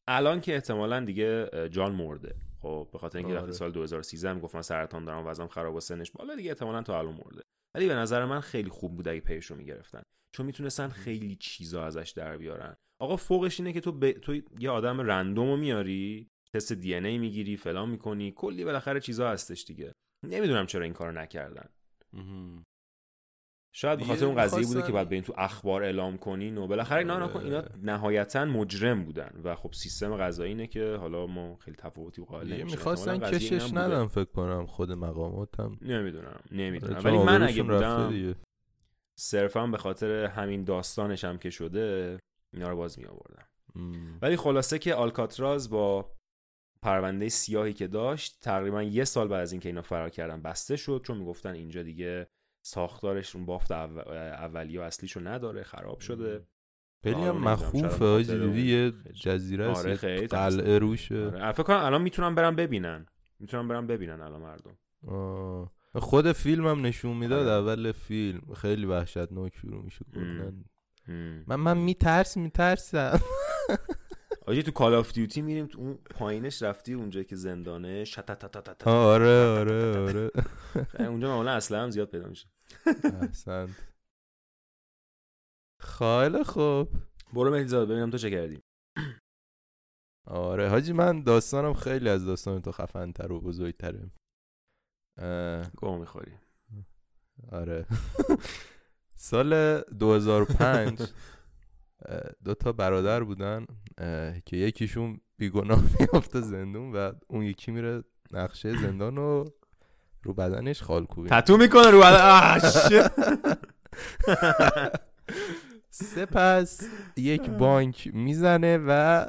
[0.08, 2.36] الان که احتمالا دیگه جان مرده.
[2.62, 3.52] خب به خاطر اینکه آره.
[3.52, 7.14] سال 2013 هم گفتن سرطان دارم وزنم خراب و سنش بالا دیگه احتمالا تا الان
[7.14, 7.42] مرده.
[7.76, 10.02] ولی به نظر من خیلی خوب بود اگه پیشو می‌گرفتن.
[10.36, 12.76] چون می‌تونستن خیلی چیزا ازش در بیارن.
[13.02, 14.12] آقا فوقش اینه که تو, ب...
[14.12, 19.64] تو یه آدم رندومو میاری تست دی ای می‌گیری فلان می‌کنی کلی بالاخره چیزا هستش
[19.64, 19.94] دیگه.
[20.28, 21.70] نمی‌دونم چرا این کارو نکردن.
[23.76, 27.00] شاید بخاطر اون قضیه بوده که بعد به این تو اخبار اعلام کنین و بالاخره
[27.00, 27.38] اینا آره.
[27.38, 29.42] اینا نهایتا مجرم بودن.
[29.44, 32.66] و خب سیستم قضایی اینه که حالا ما خیلی تفاوتی قائل نمیشیم.
[32.66, 35.78] می‌خواستن کشش ندم فکر کنم خود مقاماتم.
[35.82, 37.02] نمی‌دونم نمی‌دونم.
[37.06, 38.36] ولی من اگه بودم
[39.20, 42.18] صرفا به خاطر همین داستانش هم که شده
[42.54, 43.46] اینا رو باز می آوردم
[44.22, 46.12] ولی خلاصه که آلکاتراز با
[46.82, 51.02] پرونده سیاهی که داشت تقریبا یه سال بعد از اینکه اینا فرار کردن بسته شد
[51.06, 52.28] چون می‌گفتن اینجا دیگه
[52.66, 56.48] ساختارش اون بافت اولی و اصلیشو نداره خراب شده.
[57.04, 59.96] خیلی هم مخوفه آجی یه جزیره آره
[60.28, 61.26] قلعه روشه.
[61.26, 61.52] آره.
[61.52, 63.06] فکر کنم الان می‌تونم برم ببینن.
[63.40, 64.78] می‌تونم برم ببینن الان مردم.
[65.08, 65.79] آه.
[65.96, 67.62] خود فیلم هم نشون می‌داد آره.
[67.62, 68.54] اول فیلم.
[68.54, 70.06] خیلی وحشتناک شروع میشه
[71.48, 73.20] من من میترس میترسم.
[74.48, 78.04] آجی تو کال آف دیوتی میریم تو اون پایینش رفتی اونجا که زندانه
[78.86, 80.32] آره آره آره.
[81.10, 82.48] اونجا معمولا اصلا هم زیاد پیدا میشه.
[83.22, 83.70] احسنت.
[85.82, 86.90] خیلی خوب.
[87.34, 88.62] برو مهدی ببینم تو چه کردی.
[90.28, 94.12] آره حاجی من داستانم خیلی از داستان تو خفن تر و بزرگتره.
[95.78, 96.32] گوه می‌خوری.
[97.52, 97.86] آره.
[99.16, 101.02] سال 2005
[102.44, 103.66] دو تا برادر بودن
[104.46, 109.46] که یکیشون بیگناه میافته زندون و اون یکی میره نقشه زندان رو
[110.24, 112.60] رو بدنش خالکوبی تتو می‌کنه رو بدن.
[115.90, 119.26] سپس یک بانک می‌زنه و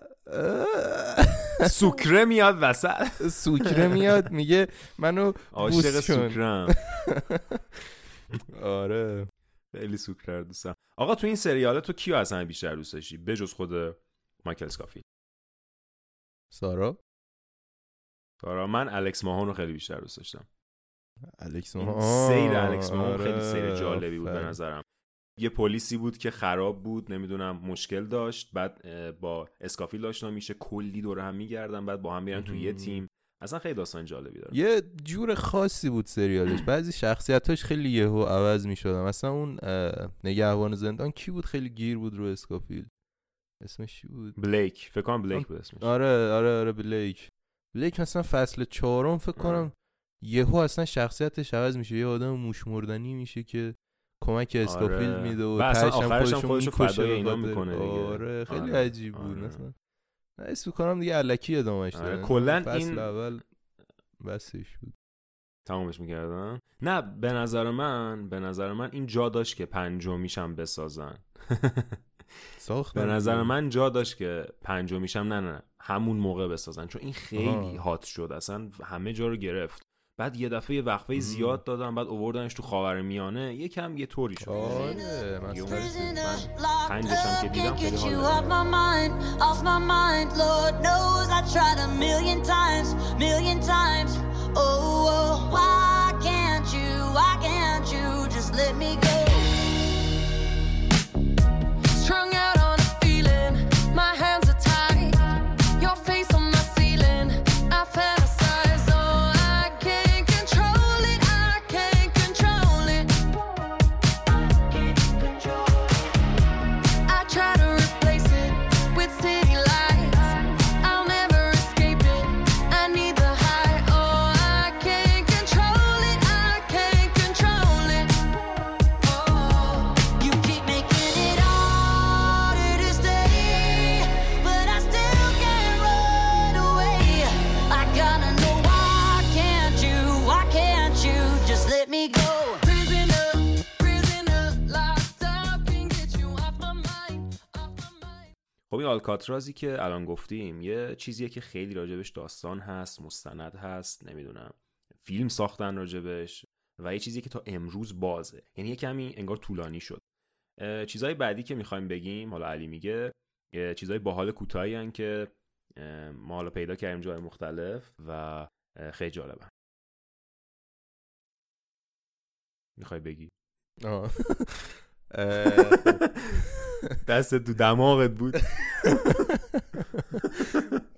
[1.69, 3.29] سوکره میاد وسط.
[3.29, 4.69] سوکره میاد میگه
[4.99, 6.75] منو عاشق سوکرم.
[8.63, 9.29] آره.
[9.73, 10.75] خیلی سوکره دوستم.
[10.97, 13.97] آقا تو این سریال تو کیو از همه بیشتر دوست داشتی؟ بجز خود
[14.45, 15.03] مایکل اسکافیلد
[16.53, 16.99] سارا؟
[18.41, 20.47] سارا من الکس ماهان رو خیلی بیشتر دوست داشتم.
[21.39, 22.29] الکس ماهان.
[22.29, 24.83] سیر الکس ماهان خیلی سیر آره، جالبی بود به نظرم.
[25.41, 28.53] یه پلیسی بود که خراب بود نمی‌دونم مشکل داشت.
[28.53, 28.81] بعد
[29.21, 33.09] با اسکافیل آشنا میشه کلی دور هم میگردن بعد با هم میرن تو یه تیم.
[33.43, 34.57] اصلا خیلی داستان جالبی داره.
[34.57, 36.63] یه جور خاصی بود سریالش.
[36.63, 39.03] بعضی شخصیتاش خیلی یهو عوض می‌شدن.
[39.03, 39.59] مثلا اون
[40.25, 42.87] نگهبان زندان کی بود؟ خیلی گیر بود رو اسکافیل
[43.65, 44.89] اسمش چی بود؟ بلیک.
[44.93, 45.83] فکر کنم بلیک بود اسمش.
[45.83, 47.29] آره آره آره بلیک.
[47.77, 49.73] بلیک مثلا فصل چهارم فکر کنم
[50.25, 51.97] یهو اصلا شخصیتش عوض میشه.
[51.97, 53.75] یه آدم موش مردنی میشه که
[54.21, 55.23] کمک اسکافیل آره.
[55.23, 58.05] میده و و اصلا تهش هم آخرش هم خودشو فدای اینا می‌کنه دیگه.
[58.05, 58.77] آره خیلی آره.
[58.77, 59.47] عجیب بود آره.
[59.47, 59.73] مثلا.
[60.39, 63.41] من حس می‌کنم دیگه علکی ادامهش آره، کلاً این- اول
[64.27, 64.93] بسش بود.
[65.69, 71.19] تمامش می‌کردن نه به نظر من به نظر من این جا داشت که پنجمیشم بسازن.
[72.59, 76.87] ساخت به نظر من جا داشت که پنجمیشم نه نه نه همون موقع بسازن.
[76.87, 77.77] چون این خیلی.
[77.77, 78.33] هات شد.
[78.37, 79.83] اصلا همه جا رو گرفت.
[80.19, 84.49] بعد یه دفعه وقفه زیاد دادم بعد اووردنش تو خاور میانه یکم یه طوری شد.
[84.51, 85.55] آره من
[86.89, 87.09] پنجش
[87.43, 88.45] که دیدم خیلی حال
[148.91, 154.55] آلکاترازی که الان گفتیم یه چیزیه که خیلی راجبش داستان هست مستند هست نمی‌دونم.
[154.97, 156.47] فیلم ساختن راجبش
[156.79, 158.43] و یه چیزی که تا امروز بازه.
[158.57, 160.03] یعنی یه کمی انگار طولانی شد.
[160.61, 163.13] اه، چیزهای بعدی که می‌خوایم بگیم حالا علی میگه
[163.55, 165.33] اه، چیزهای باحال کوتاهی که
[166.15, 168.49] ما حالا پیدا کردیم جای مختلف و
[168.93, 169.49] خیلی جالبن
[172.79, 173.29] می‌خوای بگی؟
[177.09, 178.37] دست تو دماغت بود.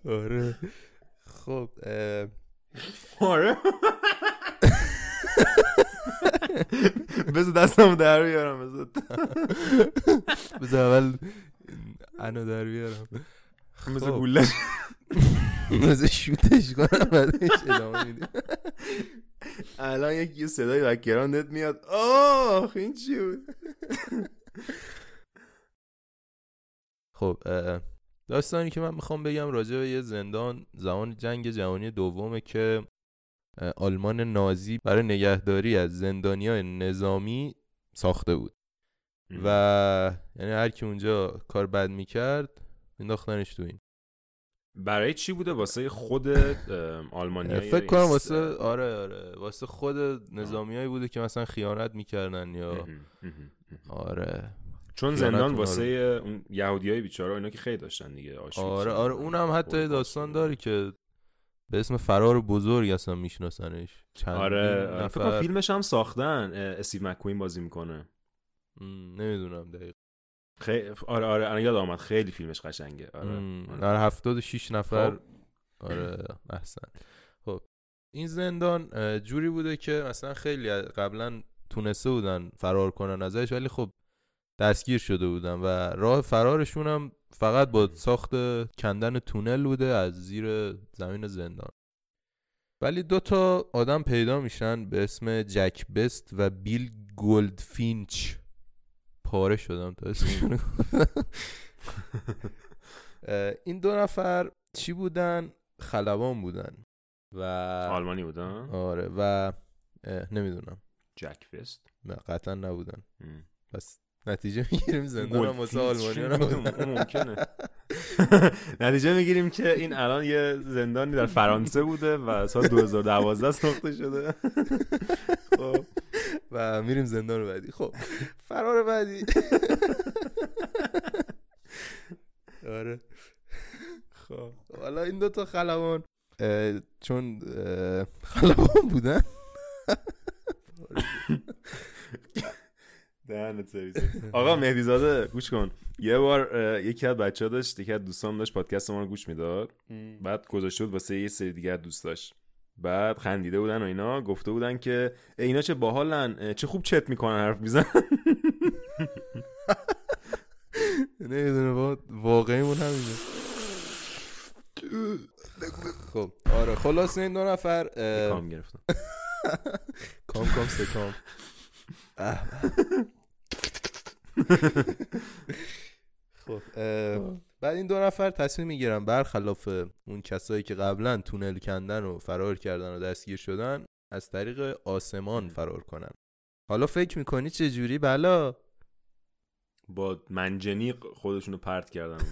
[0.08, 0.54] آره.
[1.26, 1.70] خب
[3.20, 3.56] آره.
[7.34, 8.88] بذار دستم در بیارم بذار.
[10.60, 11.16] بذار اول
[12.18, 13.08] انو در بیارم.
[13.88, 14.44] مثل خب.
[15.82, 18.28] بذار شوتش کنم بعدش ادامه میدیم.
[19.78, 21.84] الان یک یه صدای بکگراندت میاد.
[21.88, 23.56] آه این چی بود؟
[27.14, 27.42] خب
[28.28, 32.86] داستانی که من می‌خوام بگم راجع به یه زندان زمان جنگ جهانی دومه که
[33.76, 37.54] آلمان نازی برای نگهداری از زندانی های نظامی
[37.94, 38.54] ساخته بود.
[39.44, 42.60] و یعنی هر کی اونجا کار بد می‌کرد
[42.98, 43.80] مینداختنش تو این.
[44.74, 46.28] برای چی بوده؟ واسه خود
[47.12, 49.36] آلمانیا فکر کنم واسه آره آره.
[49.36, 49.96] واسه خود
[50.32, 52.86] نظامیایی بوده که مثلا خیانت می‌کردن یا
[53.88, 54.50] آره.
[54.94, 55.82] چون زندان واسه
[56.24, 59.14] اون یهودی های بیچاره اینا که خیلی داشتن دیگه آره آره.
[59.14, 60.92] اونم حتی داستان داره که
[61.70, 64.04] به اسم فرار بزرگ اصلا میشناسنش.
[64.14, 65.08] چند آره آره.
[65.08, 68.08] فکر فیلمش هم ساختن استیو مکوین بازی می‌کنه.
[69.16, 69.94] نمی‌دونم دقیق
[70.62, 73.10] خیلی آره آره الان یاد آمد خیلی فیلمش قشنگه.
[73.14, 73.86] آره, آره.
[73.86, 75.10] آره هفتاد و شیش نفر.
[75.10, 75.18] خب.
[75.80, 76.88] آره احسن.
[77.44, 77.60] خب.
[78.14, 83.90] این زندان جوری بوده که مثلا خیلی قبلا تونسته بودن فرار کنن ازش ولی خب
[84.60, 88.30] دستگیر شده بودن و راه فرارشون هم فقط با ساخت
[88.78, 91.70] کندن تونل بوده از زیر زمین زندان.
[92.82, 98.34] ولی دو تا آدم پیدا میشن به اسم جک بست و بیل گلدفینچ
[99.32, 100.58] پاره شدم تا اسمشون
[103.66, 106.76] این دو نفر چی بودن؟ خلبان بودن.
[107.32, 107.42] و
[107.92, 109.52] آلمانی بودن؟ آره و
[110.32, 110.82] نمی‌دونم.
[111.16, 113.02] جک فست؟ نه قطعا نبودن.
[113.20, 113.44] ام.
[113.72, 117.36] پس نتیجه می‌گیریم زندان هم واسه آلمانی اون ممکنه.
[118.80, 124.30] نتیجه می‌گیریم که این الان یه زندانی در فرانسه بوده و سال 2012 ساخته شده.
[125.58, 125.86] خب.
[126.52, 127.72] و میریم زندان بعدی.
[127.72, 127.94] خب
[128.44, 129.26] فرار بعدی.
[132.66, 133.00] آره.
[134.10, 136.04] خب حالا این دوتا خلبان.
[136.38, 139.22] اه، چون اه، خلبان بودن.
[143.28, 143.96] دهنت سرویس.
[144.32, 145.70] آقا مهدی زاده گوش کن.
[145.98, 149.06] یه بار اه، یکی از بچه ها داشت یکی از دوستان داشت پادکست ما رو
[149.06, 149.72] گوش می‌داد.
[150.20, 152.34] بعد گذاشته بود واسه یه سری دیگه از دوست داشت.
[152.82, 157.08] بعد خندیده بودن و اینا گفته بودن که ای اینا چه باحالن چه خوب چت
[157.08, 157.84] می‌کنن حرف میزن
[161.20, 163.14] نمی‌دونه با واقعیمون همینه.
[166.12, 167.88] خب آره خلاص این دو نفر
[168.28, 168.78] کام گرفتم.
[170.26, 171.14] کام کام سکام
[172.18, 172.48] اه.
[176.46, 176.62] خب.
[177.62, 179.68] بعد این دو نفر تصمیم می‌گیرن برخلاف
[180.06, 185.48] اون کسایی که قبلا تونل کندن و فرار کردن و دستگیر شدن از طریق آسمان
[185.48, 186.10] فرار کنن.
[186.68, 188.56] حالا فکر می‌کنی چه جوری؟ بلا.
[189.88, 192.18] با منجنیق خودشونو پرت کردن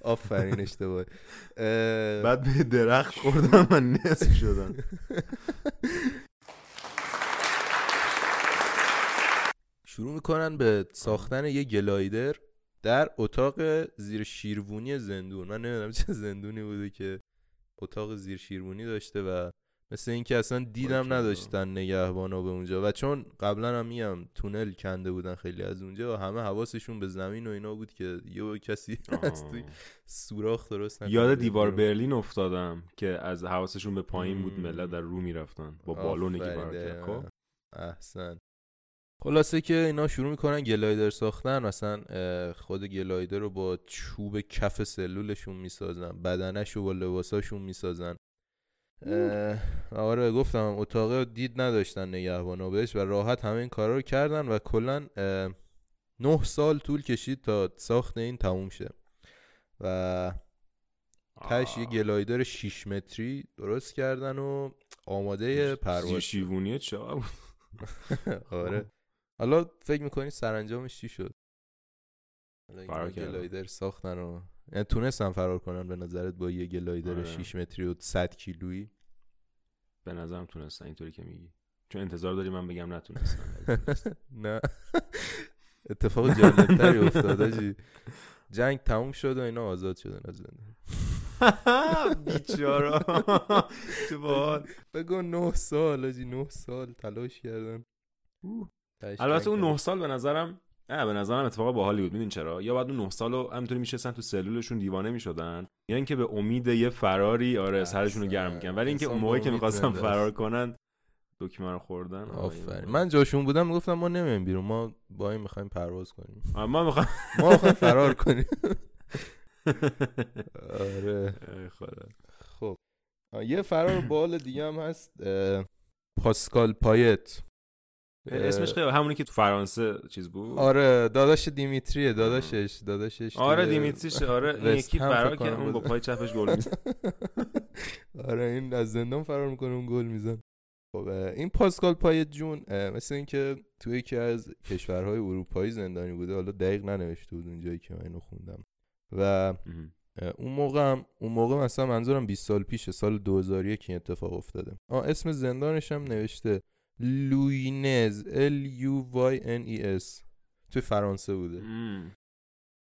[0.00, 1.04] آفرین اشتباه
[1.56, 4.74] اه، بعد به درخت خوردن و نصف شدن.
[9.86, 12.36] شروع می‌کنن به ساختن یه گلایدر.
[12.82, 17.20] در اتاق زیر شیروونی زندون من نمی‌دونم چه زندونی بوده که
[17.82, 19.50] اتاق زیر شیروونی داشته و
[19.92, 21.12] مثل اینکه اصلا دیدم.
[21.12, 26.14] نداشتن نگهبانا به اونجا و چون قبلا هم میگم تونل کنده بودن خیلی از اونجا
[26.14, 29.64] و همه حواسشون به زمین و اینا بود که یه کسی از توی
[30.06, 31.70] سوراخ درست یاد دیوار.
[31.70, 34.60] برلین افتادم که از حواسشون به پایین بود.
[34.60, 37.02] ملت در رو می‌رفتن با بالونی که.
[37.06, 37.24] خب
[37.76, 38.38] احسن
[39.22, 42.02] خلاصه که اینا شروع می‌کنن گلایدر ساختن مثلا
[42.52, 48.16] خود گلایدر رو با چوب کف سلولشون می‌سازن بدنش رو با لباساشون می‌سازن.
[49.90, 54.58] آره گفتم اتاق دید نداشتن نگهبانا بهش و راحت همه این کارا رو کردن و
[54.58, 55.06] کلا
[56.20, 58.88] نه سال طول کشید تا ساخت این تموم شه.
[59.80, 60.32] و
[61.50, 64.70] تش یه گلایدر 6 متری درست کردن و
[65.06, 66.98] آماده پرواز شیوونیه چه
[68.50, 68.90] آره.
[69.40, 71.34] حالا فکر می‌کنی سرانجامش چی شد؟
[72.86, 73.10] فرار.
[73.10, 74.40] گلایدر ساختن و
[74.72, 77.24] یعنی تونستن فرار کنن به نظرت با یه گلایدر آره.
[77.24, 78.90] 6 متری و 100 کیلویی؟
[80.04, 81.52] به نظرم تونستن اینطوری که میگی.
[81.88, 83.78] چون انتظار داری من بگم نتونستن.
[84.44, 84.60] نه.
[85.90, 87.76] اتفاق جالبتری افتاد آجی.
[88.50, 90.76] جنگ تموم شد و اینا آزاد شدن از زندان.
[92.24, 92.98] بیچارا
[94.22, 94.66] باحال.
[94.94, 97.84] بگو نه سال آجی نه سال تلاش کردن.
[99.02, 102.12] البته اون تموم نه سال به نظرم نه به نظرم اتفاق باحالی بود.
[102.12, 105.66] می‌دونی چرا؟ یا بعد اون نه سال رو همینطوری میشستن تو سلولشون دیوانه می‌شدن.
[105.90, 109.40] یا اینکه به امید یه فراری آره سرشون رو گرم می‌کنن ولی اینکه اون موقعی
[109.40, 110.30] با که می‌خواستن فرار.
[110.30, 110.76] کنن
[111.40, 112.22] دکمه رو خوردن.
[112.22, 112.90] آره، آفرین.
[112.90, 116.42] من جاشون بودم می‌گفتم ما نمیم بیرون ما با این می‌خوایم پرواز کنیم.
[116.54, 117.06] ما می‌خوام
[117.38, 118.46] ما می‌خوایم فرار کنیم.
[120.80, 121.34] آره.
[121.78, 122.06] خدا.
[122.60, 122.76] خب.
[123.42, 125.12] یه فرار بال دیگه هم هست
[126.22, 127.42] پاسکال پایت.
[128.26, 130.58] اسمش خیلی همونی که تو فرانسه چیز بود.
[130.58, 135.80] آره داداش دیمیتریه داداشش داداشش آره دیمیتریش آره این یکی فرار که اون با.
[135.80, 136.74] پای چپش گل می‌زنه
[138.28, 140.38] آره این از زندان فرار می‌کنه اون گل میزن
[140.92, 146.34] خب این پاسکال پایت جون مثل اینکه توی یکی از کشورهای اروپایی زندانی بوده.
[146.34, 148.64] حالا دقیق ننوشته بود اونجایی که من اینو خوندم.
[149.12, 149.54] و
[150.38, 154.78] اون موقع هم اون موقع مثلا منظورم 20 سال پیشه سال 2001 این اتفاق افتاده.
[154.88, 156.62] آه اسم زندانش هم نوشته.
[157.00, 158.22] لوینز.
[158.22, 160.22] L U Y N E S.
[160.70, 161.60] توی فرانسه بوده.
[161.60, 162.12] مم.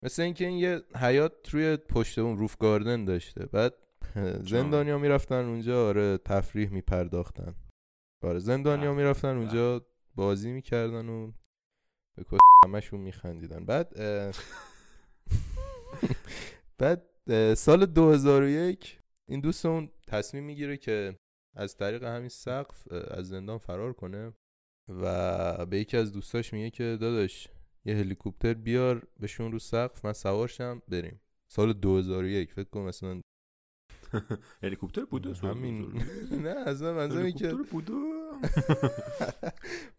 [0.02, 3.46] مثل اینکه این یه حیات روی پشت اون روف گاردن داشته.
[3.46, 3.74] بعد
[4.52, 7.54] زندانیا می‌رفتن اونجا آره تفریح میپرداختن.
[8.22, 11.32] آره زندانیا به، می‌رفتن اونجا بازی می‌کردن و
[12.16, 13.64] به کس همشون میخندیدن.
[13.64, 13.92] بعد
[16.78, 17.02] بعد
[17.54, 21.18] سال 2001 این دوستمون تصمیم می‌گیره که
[21.54, 24.32] از طریق همین سقف از زندان فرار کنه
[24.88, 27.48] و به یکی از دوستاش میگه که داداش
[27.84, 31.20] یه هلیکوپتر بیار بشون رو سقف من سوارشم بریم.
[31.48, 33.20] سال 2001 فکر کنم مثلا
[34.62, 36.02] هلیکوپتر بوده؟ همین.
[36.44, 37.92] نه اصلا منظورم اینه که هلیکوپتر بوده؟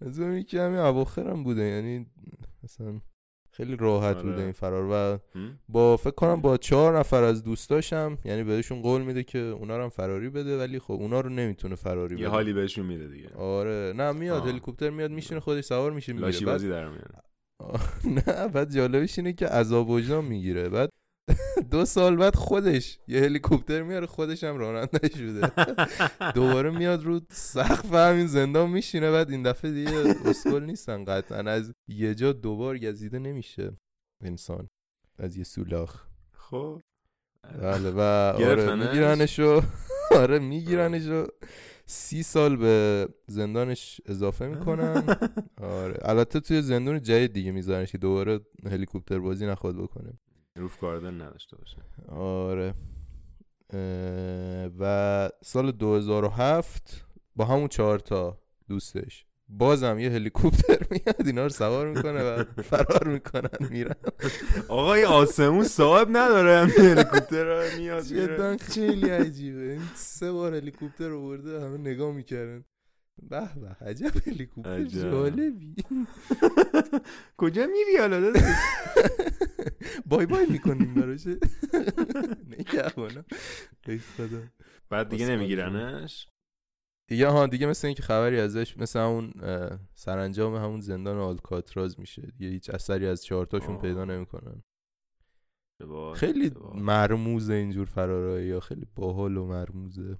[0.01, 2.05] منظورم اینه که همین اواخر هم بوده یعنی
[2.63, 3.01] مثلا
[3.53, 4.23] خیلی راحت آره.
[4.23, 5.19] بوده این فرار و؟
[5.69, 9.83] با فکر کنم با چهار نفر از دوستاشم یعنی بهشون قول میده که اونا رو
[9.83, 13.29] هم فراری بده ولی خب اونا رو نمی‌تونه فراری یه بده حالی بهشون میده دیگه
[13.35, 14.47] آره نه میاد.
[14.47, 17.15] هلیکوپتر میاد میشینه خودش سوار میشه میره بازی در میاره
[18.27, 20.89] نه بعد جالبش اینه که عذاب وجدان می‌گیره بعد
[21.71, 25.51] دو سال بعد خودش یه هلیکوپتر میاره خودش هم راننده شده.
[26.31, 31.51] دوباره میاد رو سقف همین زندان میشینه بعد این دفعه دیگه اسکل نیستن قطعا.
[31.51, 33.77] از یه جا دوبار گزیده نمیشه
[34.21, 34.67] انسان.
[35.19, 36.05] از یه سولاخ.
[36.31, 36.81] خب.
[37.61, 39.61] بله و آره؟ میگیرنش و
[40.21, 41.27] آره میگیرنش و
[41.85, 45.03] سی سال به زندانش اضافه می‌کنن.
[45.57, 50.13] آره البته توی زندان جدید دیگه میذارنش که دوباره هلیکوپتر بازی نخواد بکنه.
[50.55, 51.77] روف گاردن نداشته باشه.
[52.07, 52.73] آره.
[54.79, 58.39] و سال 2007 با همون چهار تا
[58.69, 59.25] دوستش.
[59.49, 63.95] بازم یه هلیکوپتر میاد اینا رو سوار می‌کنه و فرار می‌کنن میرن.
[64.67, 68.03] آقا این آسمون صاحب نداره هم هلیکوپتر رو میاد.
[68.03, 69.71] جدا خیلی عجیبه.
[69.71, 72.65] این سه بار هلیکوپتر رو برده همه نگاه می‌کردن.
[73.21, 74.83] به به عجب هلیکوپتر.
[74.83, 75.75] جالبی
[77.37, 78.33] کجا میری حالا؟
[80.09, 81.37] بای بای می‌کنیم براشه
[83.87, 84.43] ای خدا
[84.89, 86.27] بعد دیگه نمیگیرنش
[87.09, 92.47] دیگه ها دیگه مثل اینکه خبری ازش مثل اه، سرانجام همون زندان آلکاتراز میشه دیگه
[92.47, 93.77] هیچ اثری از چهارتاشون.
[93.77, 94.63] پیدا نمی‌کنن
[96.15, 96.51] خیلی.
[96.75, 100.17] مرموزه اینجور فرارایی یا خیلی باحال و مرموزه.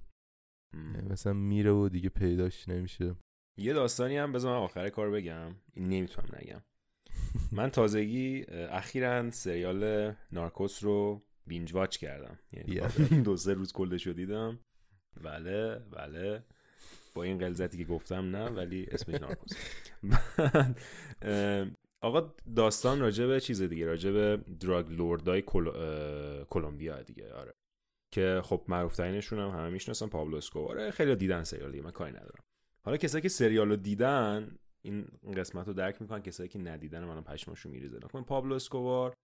[1.10, 3.14] مثلا میره و دیگه پیداش نمیشه.
[3.58, 5.54] یه داستانی هم بذار من آخر کار بگم.
[5.74, 6.62] این نمی‌تونم نگم.
[7.52, 12.38] من تازگی اخیرا سریال نارکوس رو بینج واچ کردم.
[12.52, 12.80] یعنی.
[13.24, 14.58] دو سه روز کلش رو دیدم.
[15.22, 16.42] بله بله.
[17.14, 19.52] با این قلزتی که گفتم نه ولی اسمش نارکوس.
[22.04, 25.70] آقا داستان راجع به چیز دیگه راجع به دراگ لوردای کل...
[26.44, 27.32] کلمبیا دیگه.
[27.34, 27.54] آره.
[28.14, 32.12] که خب معروف ترینشون هم همه می‌شناسن پابلو اسکوباره خیلی دیدن سریال دیگه من کاری
[32.12, 32.44] ندارم.
[32.82, 35.06] حالا کسایی که سریال رو دیدن این
[35.36, 37.96] قسمت رو درک می‌کنن کسایی که ندیدن منم پشماشو میریزه.
[37.96, 39.14] نکن پابلو اسکوبار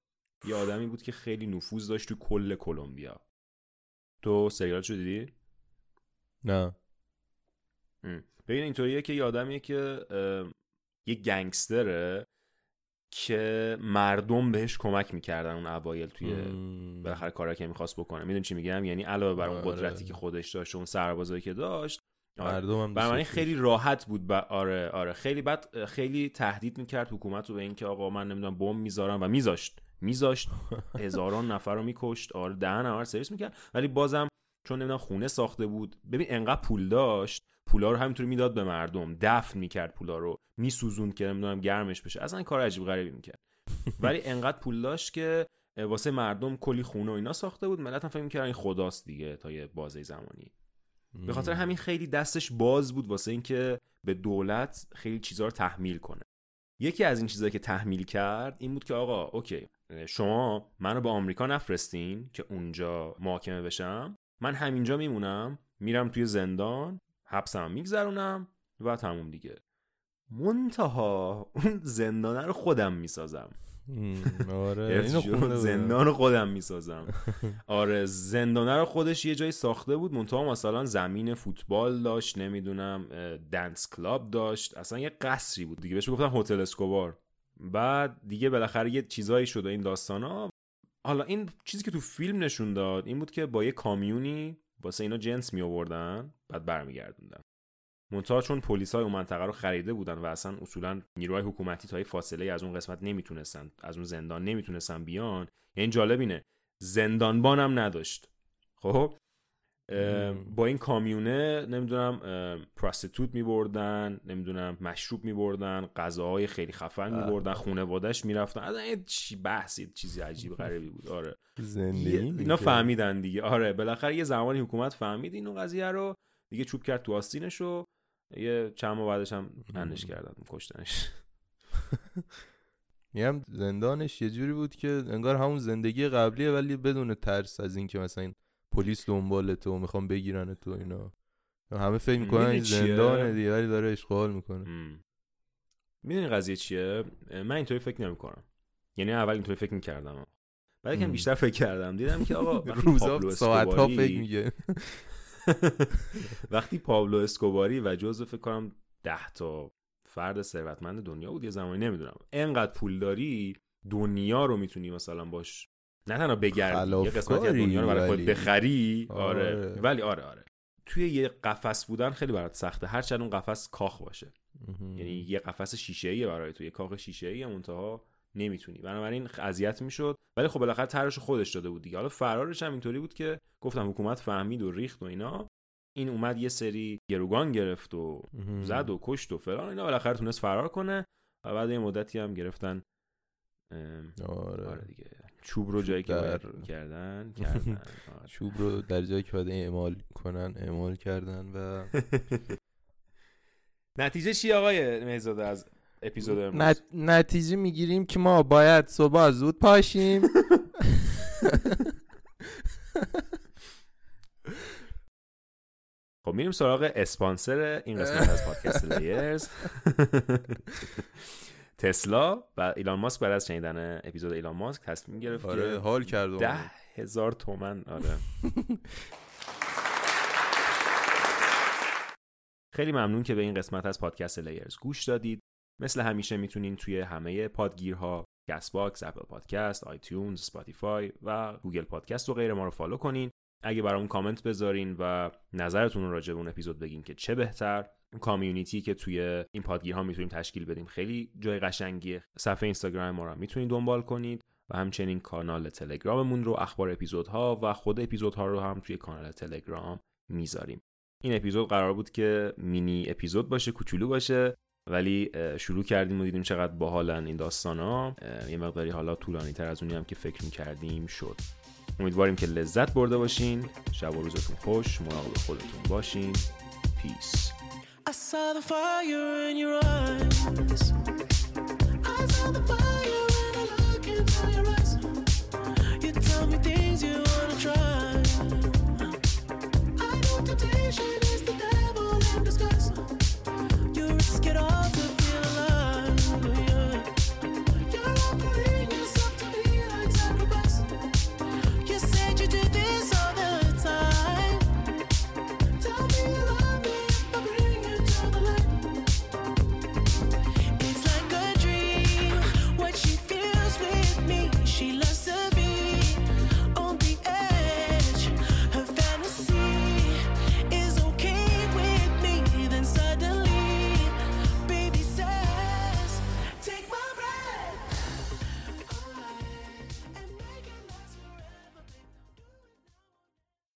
[0.45, 3.21] یه آدمی بود که خیلی نفوذ داشت تو کل کلمبیا.
[4.23, 5.33] تو سریالشو دیدی؟
[6.45, 6.77] نه.
[8.49, 10.07] ببین اینطوریه که یه آدمیه که
[11.07, 12.27] یه گنگستره
[13.11, 16.35] که مردم بهش کمک می‌کردن اون اوایل توی.
[17.03, 18.25] بالاخره کارا که می‌خواست بکنه.
[18.25, 19.71] می‌دونی چی میگم؟ یعنی علاوه بر اون آره.
[19.71, 22.01] قدرتی که خودش داشت و اون سربازایی که داشت
[22.39, 22.53] آره.
[22.53, 24.39] مردم هم خیلی راحت بود با...
[24.39, 25.13] آره آره.
[25.13, 29.29] خیلی بعد خیلی تهدید می‌کرد حکومت رو به اینکه آقا من نمی‌دونم بمب می‌ذارم و
[29.29, 29.81] میذاشت.
[30.01, 30.49] میذاشت.
[30.99, 32.33] هزاران نفر رو میکشت.
[32.33, 33.57] آره دهن رو سرویس می‌کرد.
[33.75, 34.29] ولی بازم
[34.69, 35.97] چون نمی‌دونم خونه ساخته بود.
[36.13, 37.45] ببین انقدر پول داشت.
[37.71, 42.23] پولا رو همینطوری می‌داد به مردم دفن می‌کرد پولا رو میسوزوند که نمی‌دونم گرمش بشه.
[42.23, 43.39] اصلا کار عجیب غریبی می‌کرد.
[44.01, 45.47] ولی انقدر پول داشت که
[45.77, 47.81] واسه مردم کلی خونه و اینا ساخته بود.
[47.81, 50.53] ملت هم فکر می‌کردن این خداست دیگه تا یه بازه زمانی.
[51.27, 55.99] به خاطر همین خیلی دستش باز بود واسه اینکه به دولت خیلی چیزها رو تحمیل
[55.99, 56.23] کنه.
[56.81, 59.69] یکی از این چیزهایی که تحمیل کرد این بود که آقا اوکی
[60.07, 64.19] شما منو به آمریکا نفرستین که اونجا محاکمه بشم.
[64.41, 67.01] من همینجا میمونم میرم توی زندان
[67.31, 68.49] حبسم میگذرونم
[68.81, 69.57] و تموم دیگه.
[70.31, 73.51] منتها اون زندانه رو خودم می‌سازم.
[74.53, 75.55] آره شد؟ بودم.
[75.55, 77.07] زندان رو خودم می‌سازم.
[77.67, 80.13] آره زندانه رو خودش یه جایی ساخته بود.
[80.13, 83.07] منتها مثلا زمین فوتبال داشت نمی‌دونم
[83.53, 84.77] دنس کلاب داشت.
[84.77, 85.95] اصلا یه قصری بود دیگه.
[85.95, 87.19] بهش گفتن هتل اسکوبار.
[87.61, 90.51] بعد دیگه بالاخره یه چیزایی شده این داستانا.
[91.05, 95.05] حالا این چیزی که تو فیلم نشون داد این بود که با یه کامیونی واسه
[95.05, 97.41] اینا جنس می آوردن بعد برمیگردوندن
[98.13, 102.03] منتها چون پلیس های اون منطقه رو خریده بودن و اصلا اصولا نیروهای حکومتی تا
[102.03, 106.43] فاصله از اون قسمت نمی‌تونستن از اون زندان نمی‌تونستن بیان یعنی جالب اینه
[106.83, 108.29] زندانبان هم نداشت
[108.77, 109.15] خب.
[110.57, 112.21] با این کامیونه نمی‌دونم
[112.77, 118.61] پراستیتوت میبردن نمی‌دونم مشروب میبردن غذاهای خیلی خفن میبردن خونوادش می‌رفتن.
[118.61, 121.09] اصلا یه چی بحثی چیزی عجیب غریبی بود.
[121.09, 121.37] آره.
[121.59, 122.57] زندگی اینا.
[122.57, 123.43] فهمیدن دیگه.
[123.43, 126.15] آره بالاخره یه زمانی حکومت فهمید اینو قضیه رو
[126.51, 127.85] دیگه چوب کرد تو آستینش و
[128.37, 131.09] یه چند ماه بعدش هم اندش کردن کشتنش.
[133.15, 137.99] میگم زندانش یه جوری بود که انگار همون زندگی قبلیه ولی بدون ترس از اینکه
[137.99, 138.35] مثلا این
[138.73, 141.13] پلیس دنبالت و می‌خوام بگیرن تو اینا.
[141.73, 144.65] همه فکر می‌کنن این؟ زندانه دیگه ولی داره اشغال می‌کنه.
[146.03, 148.45] می‌دونی قضیه چیه؟ من اینطوری فکر نمی‌کنم.
[148.97, 150.27] یعنی اول اینطوری فکر می‌کردم.
[150.83, 151.13] بعد یکم م.
[151.13, 151.97] بیشتر فکر کردم.
[151.97, 154.53] دیدم که آقا روزا ساعت ها فکر میگه.
[156.51, 159.73] وقتی پابلو اسکوباری و جزو فکر کنم ده تا
[160.05, 162.17] فرد ثروتمند دنیا بود یه زمانی نمی‌دونم.
[162.33, 163.57] انقدر پول داری
[163.91, 165.70] دنیا رو می‌تونی مثلا باش
[166.07, 168.19] نه تنها بگردی یه قسمتی از دنیا رو برای خود.
[168.19, 169.07] بخری.
[169.11, 169.57] آره.
[169.57, 169.81] آره.
[169.81, 170.45] ولی آره آره.
[170.87, 172.87] توی یه قفس بودن خیلی برات سخته.
[172.87, 174.33] هرچند اون قفس کاخ باشه.
[174.81, 176.65] یعنی یه قفس شیشه ایه برای تو.
[176.65, 178.79] یه کاخ شیشه ای منتها نمی‌تونی.
[178.79, 180.17] بنابراین اذیت می‌شد.
[180.37, 181.97] ولی خب بالاخره رو خودش داده بود دیگه.
[181.97, 185.49] حالا فرارش هم اینطوری بود که گفتم حکومت فهمید و ریخت و اینا.
[185.97, 188.23] این اومد یه سری گروگان گرفت و.
[188.63, 189.85] زد و کشت و فلان اینا.
[189.85, 191.05] بالاخره تونست فرار کنه
[191.45, 192.83] و بعد یه مدتی هم گرفتن.
[194.29, 194.67] آره.
[194.67, 195.11] آره دیگه.
[195.43, 197.69] چوب رو جایی که باید کردن کردن.
[198.19, 198.29] آره.
[198.29, 201.85] چوب رو در جایی که باید اعمال کنن اعمال کردن و
[203.99, 205.67] نتیجه چی آقای مهزاده از
[206.03, 206.83] اپیزود امروز؟ نت...
[206.93, 210.23] نتیجه می‌گیریم که ما باید صبح زود پاشیم.
[216.25, 219.49] خب میریم سراغ اسپانسر این قسمت از پادکست لیرز
[221.81, 226.05] تسلا و ایلان ماسک بعد از شنیدن اپیزود ایلان ماسک تصمیم گرفت آره که حال
[226.05, 228.17] کردم ده هزار تومن آره.
[232.77, 235.41] خیلی ممنون که به این قسمت از پادکست لیرز گوش دادید.
[235.81, 242.35] مثل همیشه می‌تونین توی همه پادگیرها Castbox، Apple Podcast، iTunes، Spotify و Google Podcast و
[242.35, 243.31] غیره ما رو follow کنین.
[243.63, 247.87] اگه برامون کامنت بذارین و نظرتون راجع به اون اپیزود بگین که چه بهتر
[248.21, 252.25] کامیونیتی که توی این پادگیرها می‌تونیم تشکیل بدیم خیلی جای قشنگیه.
[252.39, 257.73] صفحه اینستاگرام ما رو می‌تونید دنبال کنید و همچنین کانال تلگراممون رو اخبار اپیزودها و
[257.73, 260.83] خود اپیزودها رو هم توی کانال تلگرام می‌ذاریم.
[261.23, 264.57] این اپیزود قرار بود که مینی اپیزود باشه کوچولو باشه
[264.87, 268.17] ولی شروع کردیم و دیدیم چقدر باحالن این داستان ها
[268.51, 271.37] یه مقداری حالا طولانی تر از اونی هم که فکر می‌کردیم شد.
[272.01, 273.69] امیدواریم که لذت برده باشین.
[273.93, 276.33] شب و روزتون خوش مراقب خودتون باشین.
[277.03, 277.51] پیس
[278.09, 278.53] I saw
[290.45, 292.91] temptation is the devil in disguise.
[293.97, 294.80] You risk it all.